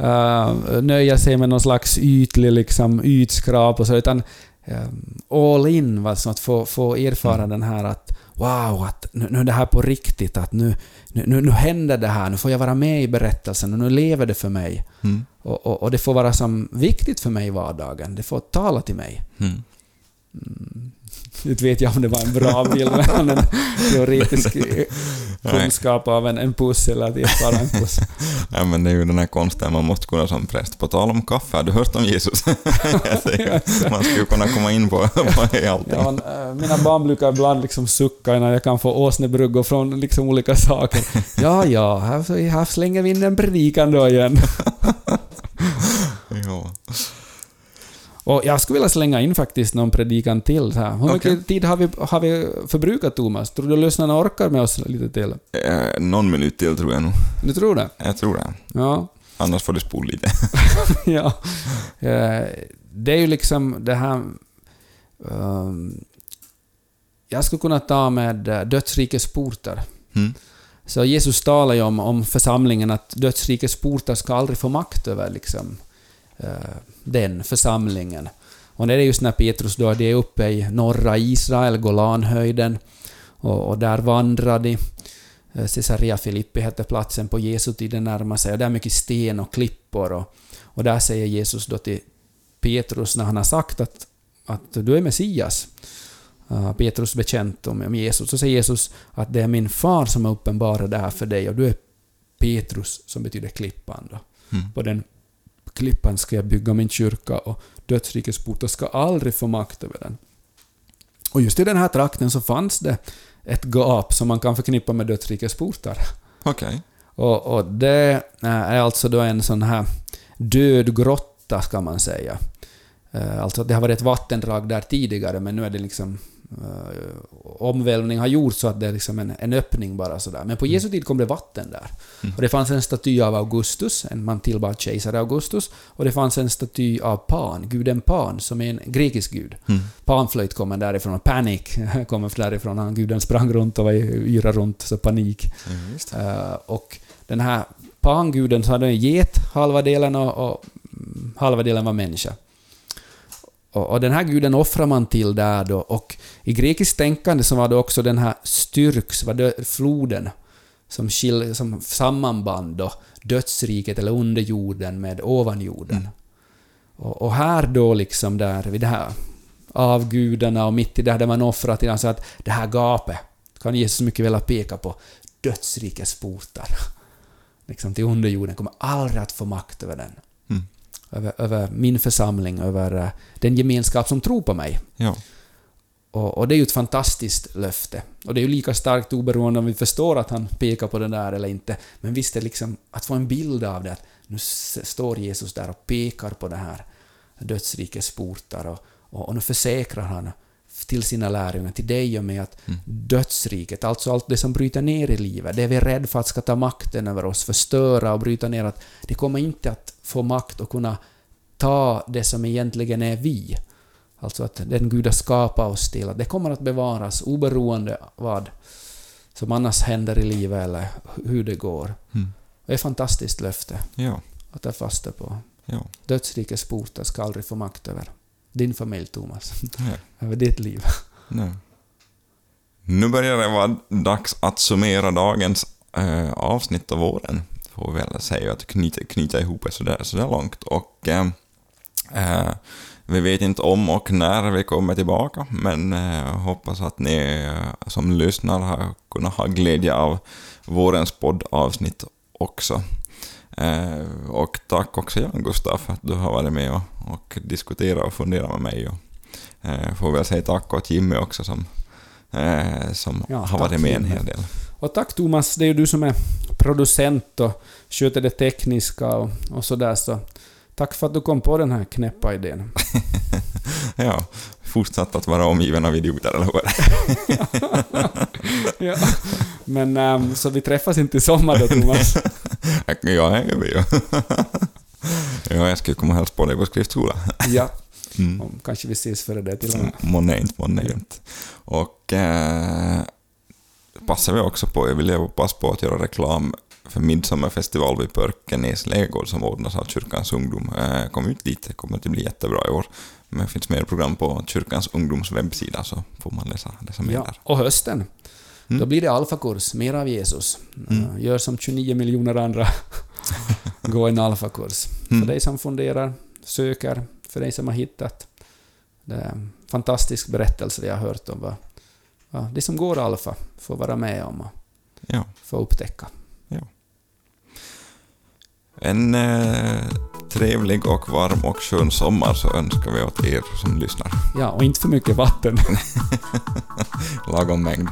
uh, 0.00 0.82
nöja 0.82 1.18
sig 1.18 1.36
med 1.36 1.48
någon 1.48 1.60
slags 1.60 1.98
ytlig 1.98 2.52
liksom, 2.52 3.00
ytskrap 3.04 3.80
och 3.80 3.86
så, 3.86 3.94
utan 3.94 4.22
um, 4.64 5.20
all 5.30 5.66
in, 5.66 6.02
va, 6.02 6.16
så 6.16 6.30
att 6.30 6.38
få, 6.38 6.66
få 6.66 6.96
erfara 6.96 7.46
den 7.46 7.62
här 7.62 7.84
att 7.84 8.12
wow, 8.40 8.84
att 8.84 9.06
nu, 9.12 9.26
nu 9.30 9.38
är 9.38 9.44
det 9.44 9.52
här 9.52 9.66
på 9.66 9.82
riktigt, 9.82 10.36
att 10.36 10.52
nu, 10.52 10.76
nu, 11.08 11.40
nu, 11.40 11.50
händer 11.50 11.98
det 11.98 12.08
här, 12.08 12.30
nu 12.30 12.36
får 12.36 12.50
jag 12.50 12.58
vara 12.58 12.74
med 12.74 13.02
i 13.02 13.08
berättelsen 13.08 13.72
och 13.72 13.78
nu 13.78 13.90
lever 13.90 14.26
det 14.26 14.34
för 14.34 14.48
mig. 14.48 14.84
Mm. 15.02 15.26
Och, 15.42 15.66
och, 15.66 15.82
och 15.82 15.90
det 15.90 15.98
får 15.98 16.14
vara 16.14 16.32
som 16.32 16.68
viktigt 16.72 17.20
för 17.20 17.30
mig 17.30 17.46
i 17.46 17.50
vardagen, 17.50 18.14
det 18.14 18.22
får 18.22 18.40
tala 18.40 18.80
till 18.80 18.94
mig. 18.94 19.22
Mm. 19.38 19.62
Inte 21.44 21.64
vet 21.64 21.80
jag 21.80 21.96
om 21.96 22.02
det 22.02 22.08
var 22.08 22.20
en 22.20 22.32
bra 22.32 22.64
bild, 22.64 22.90
men 23.16 23.30
en 23.30 23.44
teoretisk 23.92 24.56
eh, 25.42 25.50
kunskap 25.50 26.08
av 26.08 26.28
en, 26.28 26.38
en 26.38 26.54
puss 26.54 26.88
eller 26.88 27.06
att 27.06 27.16
erfara 27.16 27.58
en 27.58 27.68
puss. 27.68 28.00
Ja, 28.52 28.64
men 28.64 28.84
det 28.84 28.90
är 28.90 28.94
ju 28.94 29.04
den 29.04 29.18
här 29.18 29.26
konsten 29.26 29.72
man 29.72 29.84
måste 29.84 30.06
kunna 30.06 30.26
som 30.26 30.46
präst. 30.46 30.78
På 30.78 30.86
tal 30.86 31.10
om 31.10 31.22
kaffe, 31.22 31.56
har 31.56 31.64
du 31.64 31.72
hört 31.72 31.96
om 31.96 32.04
Jesus? 32.04 32.46
Man 33.90 34.04
skulle 34.04 34.24
kunna 34.28 34.48
komma 34.48 34.72
in 34.72 34.88
på, 34.88 35.08
på 35.08 35.40
allting. 35.40 35.60
Ja, 35.62 36.14
äh, 36.48 36.54
mina 36.54 36.78
barn 36.78 37.04
brukar 37.04 37.28
ibland 37.28 37.62
liksom 37.62 37.86
sucka 37.86 38.36
innan 38.36 38.52
jag 38.52 38.64
kan 38.64 38.78
få 38.78 38.92
åsnebryggor 38.92 39.62
från 39.62 40.00
liksom 40.00 40.28
olika 40.28 40.56
saker. 40.56 41.04
Ja, 41.42 41.66
ja, 41.66 41.98
här, 41.98 42.48
här 42.48 42.64
slänger 42.64 43.02
vi 43.02 43.10
in 43.10 43.22
en 43.22 43.36
predikan 43.36 43.90
då 43.90 44.08
igen. 44.08 44.38
Ja. 46.28 46.70
Och 48.24 48.42
jag 48.44 48.60
skulle 48.60 48.74
vilja 48.74 48.88
slänga 48.88 49.20
in 49.20 49.34
faktiskt 49.34 49.74
någon 49.74 49.90
predikan 49.90 50.40
till. 50.40 50.72
Här. 50.72 50.90
Hur 50.96 51.14
Okej. 51.14 51.30
mycket 51.32 51.46
tid 51.46 51.64
har 51.64 51.76
vi, 51.76 51.88
har 51.98 52.20
vi 52.20 52.48
förbrukat, 52.68 53.16
Thomas? 53.16 53.50
Tror 53.50 53.68
du 53.68 53.76
lyssnarna 53.76 54.20
orkar 54.20 54.50
med 54.50 54.62
oss 54.62 54.78
lite 54.86 55.08
till? 55.08 55.34
Eh, 55.64 56.00
någon 56.00 56.30
minut 56.30 56.58
till 56.58 56.76
tror 56.76 56.92
jag 56.92 57.02
nog. 57.02 57.12
Du 57.44 57.52
tror 57.52 57.74
det? 57.74 57.88
Jag 57.96 58.16
tror 58.16 58.34
det. 58.36 58.54
Ja. 58.74 59.06
Annars 59.36 59.62
får 59.62 59.72
du 59.72 59.80
spola 59.80 60.08
lite. 60.10 60.30
ja. 61.10 61.26
Eh, 61.98 62.46
Det 62.92 63.12
är 63.12 63.16
ju 63.18 63.26
liksom 63.26 63.76
det 63.80 63.94
här... 63.94 64.22
ehm, 65.30 66.04
jag 67.28 67.44
skulle 67.44 67.60
kunna 67.60 67.80
ta 67.80 68.10
med 68.10 68.48
eh, 68.48 68.60
dödsrikets 68.60 69.32
portar. 69.32 69.80
Mm. 70.16 70.34
Så 70.86 71.04
Jesus 71.04 71.40
talar 71.40 71.74
ju 71.74 71.82
om, 71.82 72.00
om 72.00 72.24
församlingen 72.24 72.90
att 72.90 73.12
dödsrikets 73.16 73.76
portar 73.80 74.14
ska 74.14 74.34
aldrig 74.34 74.58
få 74.58 74.68
makt 74.68 75.08
över 75.08 75.30
liksom, 75.30 75.76
den 77.04 77.44
församlingen. 77.44 78.28
Och 78.80 78.86
det 78.86 78.94
är 78.94 78.98
just 78.98 79.20
när 79.20 79.32
Petrus 79.32 79.76
då, 79.76 79.94
det 79.94 80.04
är 80.04 80.14
uppe 80.14 80.48
i 80.48 80.70
norra 80.70 81.18
Israel, 81.18 81.78
Golanhöjden, 81.78 82.78
och, 83.26 83.68
och 83.68 83.78
där 83.78 83.98
vandrar 83.98 84.58
de. 84.58 84.70
Eh, 85.52 85.66
Caesarea 85.66 86.18
Filippi 86.18 86.60
hette 86.60 86.84
platsen 86.84 87.28
på 87.28 87.38
Jesu 87.38 87.72
tid 87.72 87.90
det 87.90 88.00
närmar 88.00 88.36
sig, 88.36 88.52
och 88.52 88.58
där 88.58 88.66
är 88.66 88.70
mycket 88.70 88.92
sten 88.92 89.40
och 89.40 89.52
klippor. 89.52 90.12
Och, 90.12 90.34
och 90.62 90.84
där 90.84 90.98
säger 90.98 91.26
Jesus 91.26 91.66
då 91.66 91.78
till 91.78 92.00
Petrus 92.60 93.16
när 93.16 93.24
han 93.24 93.36
har 93.36 93.44
sagt 93.44 93.80
att, 93.80 94.06
att 94.46 94.72
du 94.72 94.96
är 94.96 95.00
Messias, 95.00 95.68
Uh, 96.52 96.72
Petrus 96.72 97.14
bekänt 97.14 97.66
om, 97.66 97.82
om 97.82 97.94
Jesus, 97.94 98.30
så 98.30 98.38
säger 98.38 98.54
Jesus 98.54 98.90
att 99.12 99.32
det 99.32 99.40
är 99.40 99.46
min 99.46 99.68
far 99.68 100.06
som 100.06 100.24
har 100.24 100.32
uppenbarat 100.32 100.90
det 100.90 100.98
här 100.98 101.10
för 101.10 101.26
dig 101.26 101.48
och 101.48 101.54
du 101.54 101.66
är 101.66 101.74
Petrus 102.40 103.02
som 103.06 103.22
betyder 103.22 103.48
klippan. 103.48 104.08
Då. 104.10 104.18
Mm. 104.56 104.72
På 104.72 104.82
den 104.82 105.04
klippan 105.74 106.18
ska 106.18 106.36
jag 106.36 106.44
bygga 106.44 106.74
min 106.74 106.88
kyrka 106.88 107.38
och 107.38 107.62
dödsrikets 107.86 108.44
portar 108.44 108.66
ska 108.68 108.86
aldrig 108.86 109.34
få 109.34 109.46
makt 109.46 109.84
över 109.84 109.96
den. 110.00 110.18
Och 111.32 111.42
just 111.42 111.60
i 111.60 111.64
den 111.64 111.76
här 111.76 111.88
trakten 111.88 112.30
så 112.30 112.40
fanns 112.40 112.78
det 112.78 112.98
ett 113.44 113.64
gap 113.64 114.14
som 114.14 114.28
man 114.28 114.38
kan 114.38 114.56
förknippa 114.56 114.92
med 114.92 115.06
dödsrikets 115.06 115.54
portar. 115.54 115.96
Okej. 116.42 116.82
Och, 117.04 117.46
och 117.46 117.64
det 117.64 118.22
är 118.40 118.78
alltså 118.78 119.08
då 119.08 119.20
en 119.20 119.42
sån 119.42 119.62
här 119.62 119.84
död 120.36 120.96
grotta, 120.96 121.62
ska 121.62 121.80
man 121.80 121.98
säga. 122.00 122.38
Eh, 123.10 123.42
Alltså 123.42 123.64
det 123.64 123.74
har 123.74 123.80
varit 123.80 123.98
ett 123.98 124.04
vattendrag 124.04 124.68
där 124.68 124.80
tidigare, 124.80 125.40
men 125.40 125.56
nu 125.56 125.64
är 125.64 125.70
det 125.70 125.78
liksom 125.78 126.18
eh, 126.58 127.40
omvälvning 127.42 128.18
har 128.18 128.26
gjort 128.26 128.54
så 128.54 128.68
att 128.68 128.80
det 128.80 128.86
är 128.86 128.92
liksom 128.92 129.18
en, 129.18 129.32
en 129.38 129.52
öppning 129.52 129.96
bara 129.96 130.18
sådär. 130.18 130.44
Men 130.44 130.56
på 130.56 130.66
Jesu 130.66 130.88
tid 130.88 131.04
kom 131.04 131.18
det 131.18 131.24
vatten 131.24 131.70
där. 131.70 131.86
Och 132.36 132.42
det 132.42 132.48
fanns 132.48 132.70
en 132.70 132.82
staty 132.82 133.20
av 133.20 133.34
Augustus, 133.34 134.06
en 134.10 134.24
man 134.24 134.40
tillbad 134.40 134.80
kejsare 134.80 135.18
Augustus, 135.18 135.70
och 135.74 136.04
det 136.04 136.12
fanns 136.12 136.38
en 136.38 136.50
staty 136.50 137.00
av 137.00 137.16
Pan, 137.16 137.68
guden 137.68 138.00
Pan, 138.00 138.40
som 138.40 138.60
är 138.60 138.70
en 138.70 138.80
grekisk 138.84 139.32
gud. 139.32 139.54
Mm. 139.66 139.80
Panflöjt 140.04 140.54
kommer 140.54 140.76
därifrån, 140.76 141.14
och 141.14 141.24
Panic 141.24 141.78
kommer 142.08 142.32
därifrån, 142.36 142.78
han 142.78 142.94
guden 142.94 143.20
sprang 143.20 143.52
runt 143.52 143.78
och 143.78 143.84
var 143.84 143.92
yra 143.92 144.52
runt, 144.52 144.82
så 144.82 144.96
panik. 144.96 145.52
Det. 146.10 146.18
Eh, 146.18 146.54
och 146.66 146.98
den 147.26 147.40
här 147.40 147.64
panguden 148.00 148.62
så 148.62 148.72
hade 148.72 148.86
en 148.86 148.96
get 148.96 149.38
halva 149.52 149.82
delen 149.82 150.16
och, 150.16 150.50
och 150.50 150.64
mm, 150.92 151.34
halva 151.36 151.62
delen 151.62 151.84
var 151.84 151.92
människa. 151.92 152.32
Och, 153.72 153.86
och 153.86 154.00
den 154.00 154.12
här 154.12 154.22
guden 154.22 154.54
offrar 154.54 154.86
man 154.86 155.06
till 155.06 155.34
där 155.34 155.64
då 155.64 155.78
och 155.78 156.16
i 156.42 156.52
grekiskt 156.52 156.98
tänkande 156.98 157.44
så 157.44 157.56
var 157.56 157.68
det 157.68 157.76
också 157.76 158.02
den 158.02 158.18
här 158.18 158.34
Styrks, 158.42 159.24
var 159.24 159.34
det 159.34 159.68
floden 159.68 160.30
som, 160.88 161.08
skil, 161.08 161.54
som 161.54 161.80
sammanband 161.80 162.76
då 162.76 162.92
dödsriket 163.22 163.98
eller 163.98 164.12
underjorden 164.12 165.00
med 165.00 165.20
ovanjorden. 165.20 166.08
Och, 166.96 167.22
och 167.22 167.34
här 167.34 167.66
då 167.66 167.94
liksom 167.94 168.38
där 168.38 168.62
vid 168.62 168.80
det 168.80 168.86
här 168.86 169.12
avgudarna 169.72 170.66
och 170.66 170.74
mitt 170.74 170.98
i 170.98 171.02
det 171.02 171.12
här 171.12 171.18
där 171.18 171.26
man 171.26 171.42
offrar 171.42 171.76
till 171.76 171.90
alltså 171.90 172.08
att 172.08 172.24
det 172.38 172.50
här 172.50 172.66
gapet 172.66 173.16
kan 173.58 173.74
Jesus 173.74 174.00
mycket 174.00 174.26
väl 174.26 174.40
peka 174.40 174.76
på 174.76 174.94
dödsrikets 175.40 176.20
portar. 176.20 176.68
Liksom 177.66 177.94
till 177.94 178.04
underjorden 178.04 178.54
kommer 178.54 178.72
aldrig 178.78 179.22
att 179.22 179.32
få 179.32 179.44
makt 179.44 179.82
över 179.82 179.96
den. 179.96 180.12
Mm. 181.12 181.24
Över, 181.24 181.32
över 181.38 181.68
min 181.70 181.98
församling, 181.98 182.58
över 182.58 182.96
eh, 182.96 183.08
den 183.34 183.56
gemenskap 183.56 184.08
som 184.08 184.20
tror 184.20 184.42
på 184.42 184.54
mig. 184.54 184.80
Ja. 184.96 185.16
Och, 186.10 186.38
och 186.38 186.48
det 186.48 186.54
är 186.54 186.56
ju 186.56 186.62
ett 186.62 186.72
fantastiskt 186.72 187.54
löfte. 187.54 188.02
Och 188.24 188.34
det 188.34 188.40
är 188.40 188.42
ju 188.42 188.48
lika 188.48 188.74
starkt 188.74 189.12
oberoende 189.12 189.58
om 189.58 189.66
vi 189.66 189.74
förstår 189.74 190.18
att 190.18 190.30
han 190.30 190.46
pekar 190.46 190.86
på 190.86 190.98
det 190.98 191.08
där 191.08 191.32
eller 191.32 191.48
inte. 191.48 191.76
Men 192.00 192.14
visst 192.14 192.36
är 192.36 192.40
liksom 192.40 192.76
att 192.90 193.04
få 193.04 193.14
en 193.14 193.28
bild 193.28 193.64
av 193.64 193.84
det, 193.84 193.92
att 193.92 194.02
nu 194.26 194.36
står 194.38 195.18
Jesus 195.18 195.52
där 195.52 195.70
och 195.70 195.86
pekar 195.86 196.30
på 196.30 196.48
det 196.48 196.56
här 196.56 196.84
dödsrikets 197.38 198.10
portar 198.10 198.66
och, 198.66 198.84
och, 199.00 199.28
och 199.28 199.34
nu 199.34 199.40
försäkrar 199.40 200.04
han 200.04 200.30
till 200.86 201.02
sina 201.02 201.28
lärjungar, 201.28 201.72
till 201.72 201.86
dig 201.86 202.18
och 202.18 202.24
mig, 202.24 202.38
att 202.38 202.60
dödsriket, 202.84 203.84
alltså 203.84 204.12
allt 204.12 204.28
det 204.28 204.36
som 204.36 204.52
bryter 204.52 204.82
ner 204.82 205.10
i 205.10 205.16
livet, 205.16 205.56
det 205.56 205.66
vi 205.66 205.76
är 205.76 205.80
rädda 205.80 206.06
för 206.06 206.20
att 206.20 206.28
ska 206.28 206.40
ta 206.40 206.56
makten 206.56 207.06
över 207.06 207.24
oss, 207.24 207.44
förstöra 207.44 208.12
och 208.12 208.20
bryta 208.20 208.48
ner, 208.48 208.64
att 208.64 208.82
det 209.02 209.14
kommer 209.14 209.38
inte 209.38 209.70
att 209.70 209.94
få 210.10 210.22
makt 210.22 210.60
och 210.60 210.70
kunna 210.70 210.98
ta 211.56 212.04
det 212.08 212.24
som 212.24 212.44
egentligen 212.44 213.02
är 213.02 213.16
vi. 213.16 213.56
Alltså 214.18 214.44
att 214.44 214.54
den 214.66 214.88
Gud 214.88 215.06
har 215.06 215.12
skapat 215.12 215.72
oss 215.72 215.90
till, 215.90 216.08
att 216.08 216.18
det 216.18 216.24
kommer 216.24 216.50
att 216.50 216.60
bevaras 216.60 217.22
oberoende 217.22 217.98
vad 218.16 218.50
som 219.34 219.52
annars 219.52 219.82
händer 219.82 220.18
i 220.18 220.22
livet 220.22 220.64
eller 220.64 220.88
hur 221.24 221.44
det 221.44 221.54
går. 221.54 221.94
Mm. 222.14 222.32
Det 222.66 222.72
är 222.72 222.74
ett 222.74 222.80
fantastiskt 222.80 223.40
löfte 223.40 223.78
Ja. 223.94 224.20
att 224.52 224.62
ta 224.62 224.72
fasta 224.72 225.12
på. 225.12 225.36
Ja. 225.64 225.86
Dödsrikets 226.06 226.64
portar 226.64 227.04
ska 227.04 227.22
aldrig 227.22 227.44
få 227.46 227.54
makt 227.56 227.88
över 227.88 228.10
din 228.52 228.74
familj, 228.74 229.06
Thomas. 229.06 229.52
Nej. 229.78 229.98
över 230.18 230.36
ditt 230.36 230.58
liv. 230.60 230.82
Nej. 231.28 231.50
Nu 232.82 233.08
börjar 233.08 233.36
det 233.38 233.48
vara 233.48 233.76
dags 233.88 234.36
att 234.40 234.58
summera 234.58 235.10
dagens 235.10 235.66
eh, 235.96 236.32
avsnitt 236.32 236.92
av 236.92 236.98
våren. 236.98 237.42
Får 237.80 237.92
vi 237.92 237.98
väl 237.98 238.20
säga 238.20 238.52
att 238.52 238.66
knyta, 238.66 239.04
knyta 239.04 239.40
ihop 239.40 239.62
det 239.64 239.70
sådär, 239.70 239.98
sådär 240.02 240.28
långt. 240.28 240.62
Och 240.62 241.08
eh, 241.08 241.26
eh, 242.14 242.50
vi 243.06 243.20
vet 243.20 243.40
inte 243.40 243.62
om 243.62 243.90
och 243.90 244.12
när 244.12 244.50
vi 244.50 244.64
kommer 244.64 244.94
tillbaka, 244.94 245.46
men 245.50 245.92
eh, 245.92 246.36
hoppas 246.36 246.80
att 246.80 246.98
ni 246.98 247.16
eh, 247.16 247.88
som 247.90 248.12
lyssnar 248.12 248.60
har 248.60 248.94
kunnat 249.10 249.34
ha 249.34 249.46
glädje 249.46 249.94
av 249.94 250.18
vårens 250.64 251.12
poddavsnitt 251.12 252.04
också. 252.32 252.82
Eh, 253.56 254.30
och 254.30 254.60
tack 254.66 254.98
också 254.98 255.20
Jan 255.20 255.42
Gustaf 255.42 255.80
för 255.80 255.92
att 255.92 256.02
du 256.02 256.14
har 256.14 256.32
varit 256.32 256.52
med 256.52 256.72
och, 256.72 257.12
och 257.12 257.38
diskuterat 257.42 258.04
och 258.04 258.12
funderat 258.12 258.50
med 258.50 258.60
mig. 258.60 258.88
Och, 258.88 258.94
eh, 259.70 259.94
får 259.94 260.12
väl 260.12 260.24
säga 260.24 260.42
tack 260.42 260.74
åt 260.74 260.90
Jimmy 260.90 261.16
också 261.16 261.44
som, 261.44 261.64
eh, 262.30 262.92
som 262.92 263.24
Ja, 263.28 263.38
har 263.38 263.58
varit 263.58 263.80
med 263.80 263.96
en 263.96 264.04
hel 264.04 264.24
del. 264.24 264.40
Och 264.80 264.94
tack 264.94 265.14
Thomas, 265.14 265.54
det 265.54 265.64
är 265.64 265.66
ju 265.66 265.74
du 265.74 265.86
som 265.86 266.02
är 266.02 266.14
producent 266.58 267.40
och 267.40 267.62
sköter 267.90 268.20
det 268.20 268.30
tekniska 268.30 269.06
och, 269.06 269.30
och 269.50 269.64
sådär 269.64 269.94
så 269.94 270.18
tack 270.74 270.94
för 270.94 271.06
att 271.06 271.14
du 271.14 271.20
kom 271.20 271.40
på 271.40 271.58
den 271.58 271.72
här 271.72 271.84
knäppa 271.84 272.34
idén. 272.34 272.72
Ja, 273.96 274.24
fortsatt 274.62 275.14
att 275.14 275.26
vara 275.26 275.46
omgiven 275.46 275.84
av 275.84 275.96
idioter, 275.96 276.34
eller 276.34 276.44
hur? 276.44 276.60
ja. 278.86 278.96
Men 279.64 279.96
ehm, 279.96 280.34
så 280.34 280.50
vi 280.50 280.60
träffas 280.60 280.98
inte 280.98 281.16
i 281.16 281.20
sommar 281.20 281.58
då 281.58 281.68
Thomas? 281.68 282.16
Ja, 282.86 282.94
det 283.02 283.12
gör 283.12 283.60
vi 283.60 283.68
ju. 283.68 283.82
Ja, 285.50 285.68
jag 285.68 285.78
ska 285.78 285.94
komma 285.94 286.12
och 286.12 286.16
hälsa 286.16 286.32
på 286.36 286.46
dig 286.46 286.56
på 286.56 286.66
skriftskola. 286.66 287.14
ja. 287.48 287.70
Mm. 288.18 288.42
Kanske 288.64 288.88
vi 288.88 288.92
ses 288.92 289.22
före 289.22 289.42
det 289.42 289.56
till 289.56 289.70
och 289.70 289.78
med. 289.78 289.92
Månne 290.00 290.38
inte, 290.38 290.54
månne 290.56 290.82
inte. 290.82 291.16
Och 291.52 292.12
eh, 292.12 293.00
passar 294.06 294.32
vi 294.32 294.40
också 294.40 294.66
på, 294.66 294.88
jag 294.88 294.94
vill 294.94 295.18
passa 295.36 295.56
på 295.56 295.70
att 295.72 295.82
göra 295.82 296.02
reklam 296.02 296.54
för 296.84 297.00
midsommarfestival 297.00 297.98
vid 298.00 298.12
Pörkenäs 298.12 298.86
lägergård 298.86 299.28
som 299.28 299.44
ordnas 299.44 299.76
av 299.76 299.84
Kyrkans 299.84 300.32
ungdom. 300.32 300.72
Eh, 300.78 301.06
kom 301.10 301.26
ut 301.26 301.44
dit, 301.44 301.62
det 301.68 301.72
kommer 301.72 301.96
att 301.96 302.02
bli 302.06 302.22
jättebra 302.24 302.58
i 302.66 302.70
år. 302.70 302.86
Men 303.28 303.40
det 303.46 303.46
finns 303.52 303.68
mer 303.68 303.82
program 303.84 304.16
på 304.16 304.44
Kyrkans 304.46 304.88
ungdoms 304.92 305.32
webbsida 305.32 305.84
så 305.84 306.02
får 306.18 306.30
man 306.30 306.48
läsa, 306.48 306.72
läsa 306.86 307.02
mer 307.02 307.12
Ja. 307.12 307.22
där. 307.24 307.40
Och 307.42 307.58
hösten, 307.58 308.04
Mm. 308.68 308.80
då 308.80 308.86
blir 308.86 309.00
det 309.00 309.08
alfakurs, 309.08 309.74
mer 309.74 309.94
av 309.94 310.08
Jesus. 310.08 310.58
Mm. 310.90 311.04
Eh, 311.16 311.24
Gör 311.24 311.38
som 311.38 311.58
29 311.58 311.94
miljoner 311.94 312.34
andra. 312.34 312.66
Gå 313.82 314.08
en 314.08 314.18
alfakurs. 314.18 314.86
Mm. 315.10 315.22
För 315.22 315.26
dig 315.32 315.40
som 315.40 315.58
funderar, 315.58 316.12
söker, 316.44 317.02
för 317.28 317.40
dig 317.40 317.52
som 317.52 317.66
har 317.68 317.74
hittat. 317.74 318.26
Det 319.04 319.14
är 319.14 319.28
en 319.28 319.52
fantastisk 319.70 320.28
berättelse 320.28 320.86
jag 320.86 320.94
har 320.96 321.00
hört 321.08 321.28
om 321.28 321.40
vad, 321.40 321.54
vad 322.30 322.44
de 322.50 322.60
som 322.62 322.76
går 322.76 322.98
alfa 322.98 323.34
får 323.58 323.76
vara 323.76 323.96
med 323.96 324.24
om 324.24 324.40
och 324.40 324.50
Ja. 325.06 325.24
få 325.44 325.56
upptäcka. 325.56 326.06
En 328.82 329.14
eh, 329.14 329.80
trevlig 330.30 330.86
och 330.86 331.08
varm 331.08 331.44
och 331.44 331.56
skön 331.56 331.90
sommar 331.90 332.34
så 332.34 332.52
önskar 332.56 332.90
vi 332.90 333.02
åt 333.02 333.24
er 333.24 333.42
som 333.62 333.78
lyssnar. 333.78 334.10
Ja, 334.38 334.48
och 334.50 334.64
inte 334.64 334.80
för 334.80 334.88
mycket 334.88 335.16
vatten. 335.16 335.56
Lagom 337.32 337.62
mängd. 337.62 337.88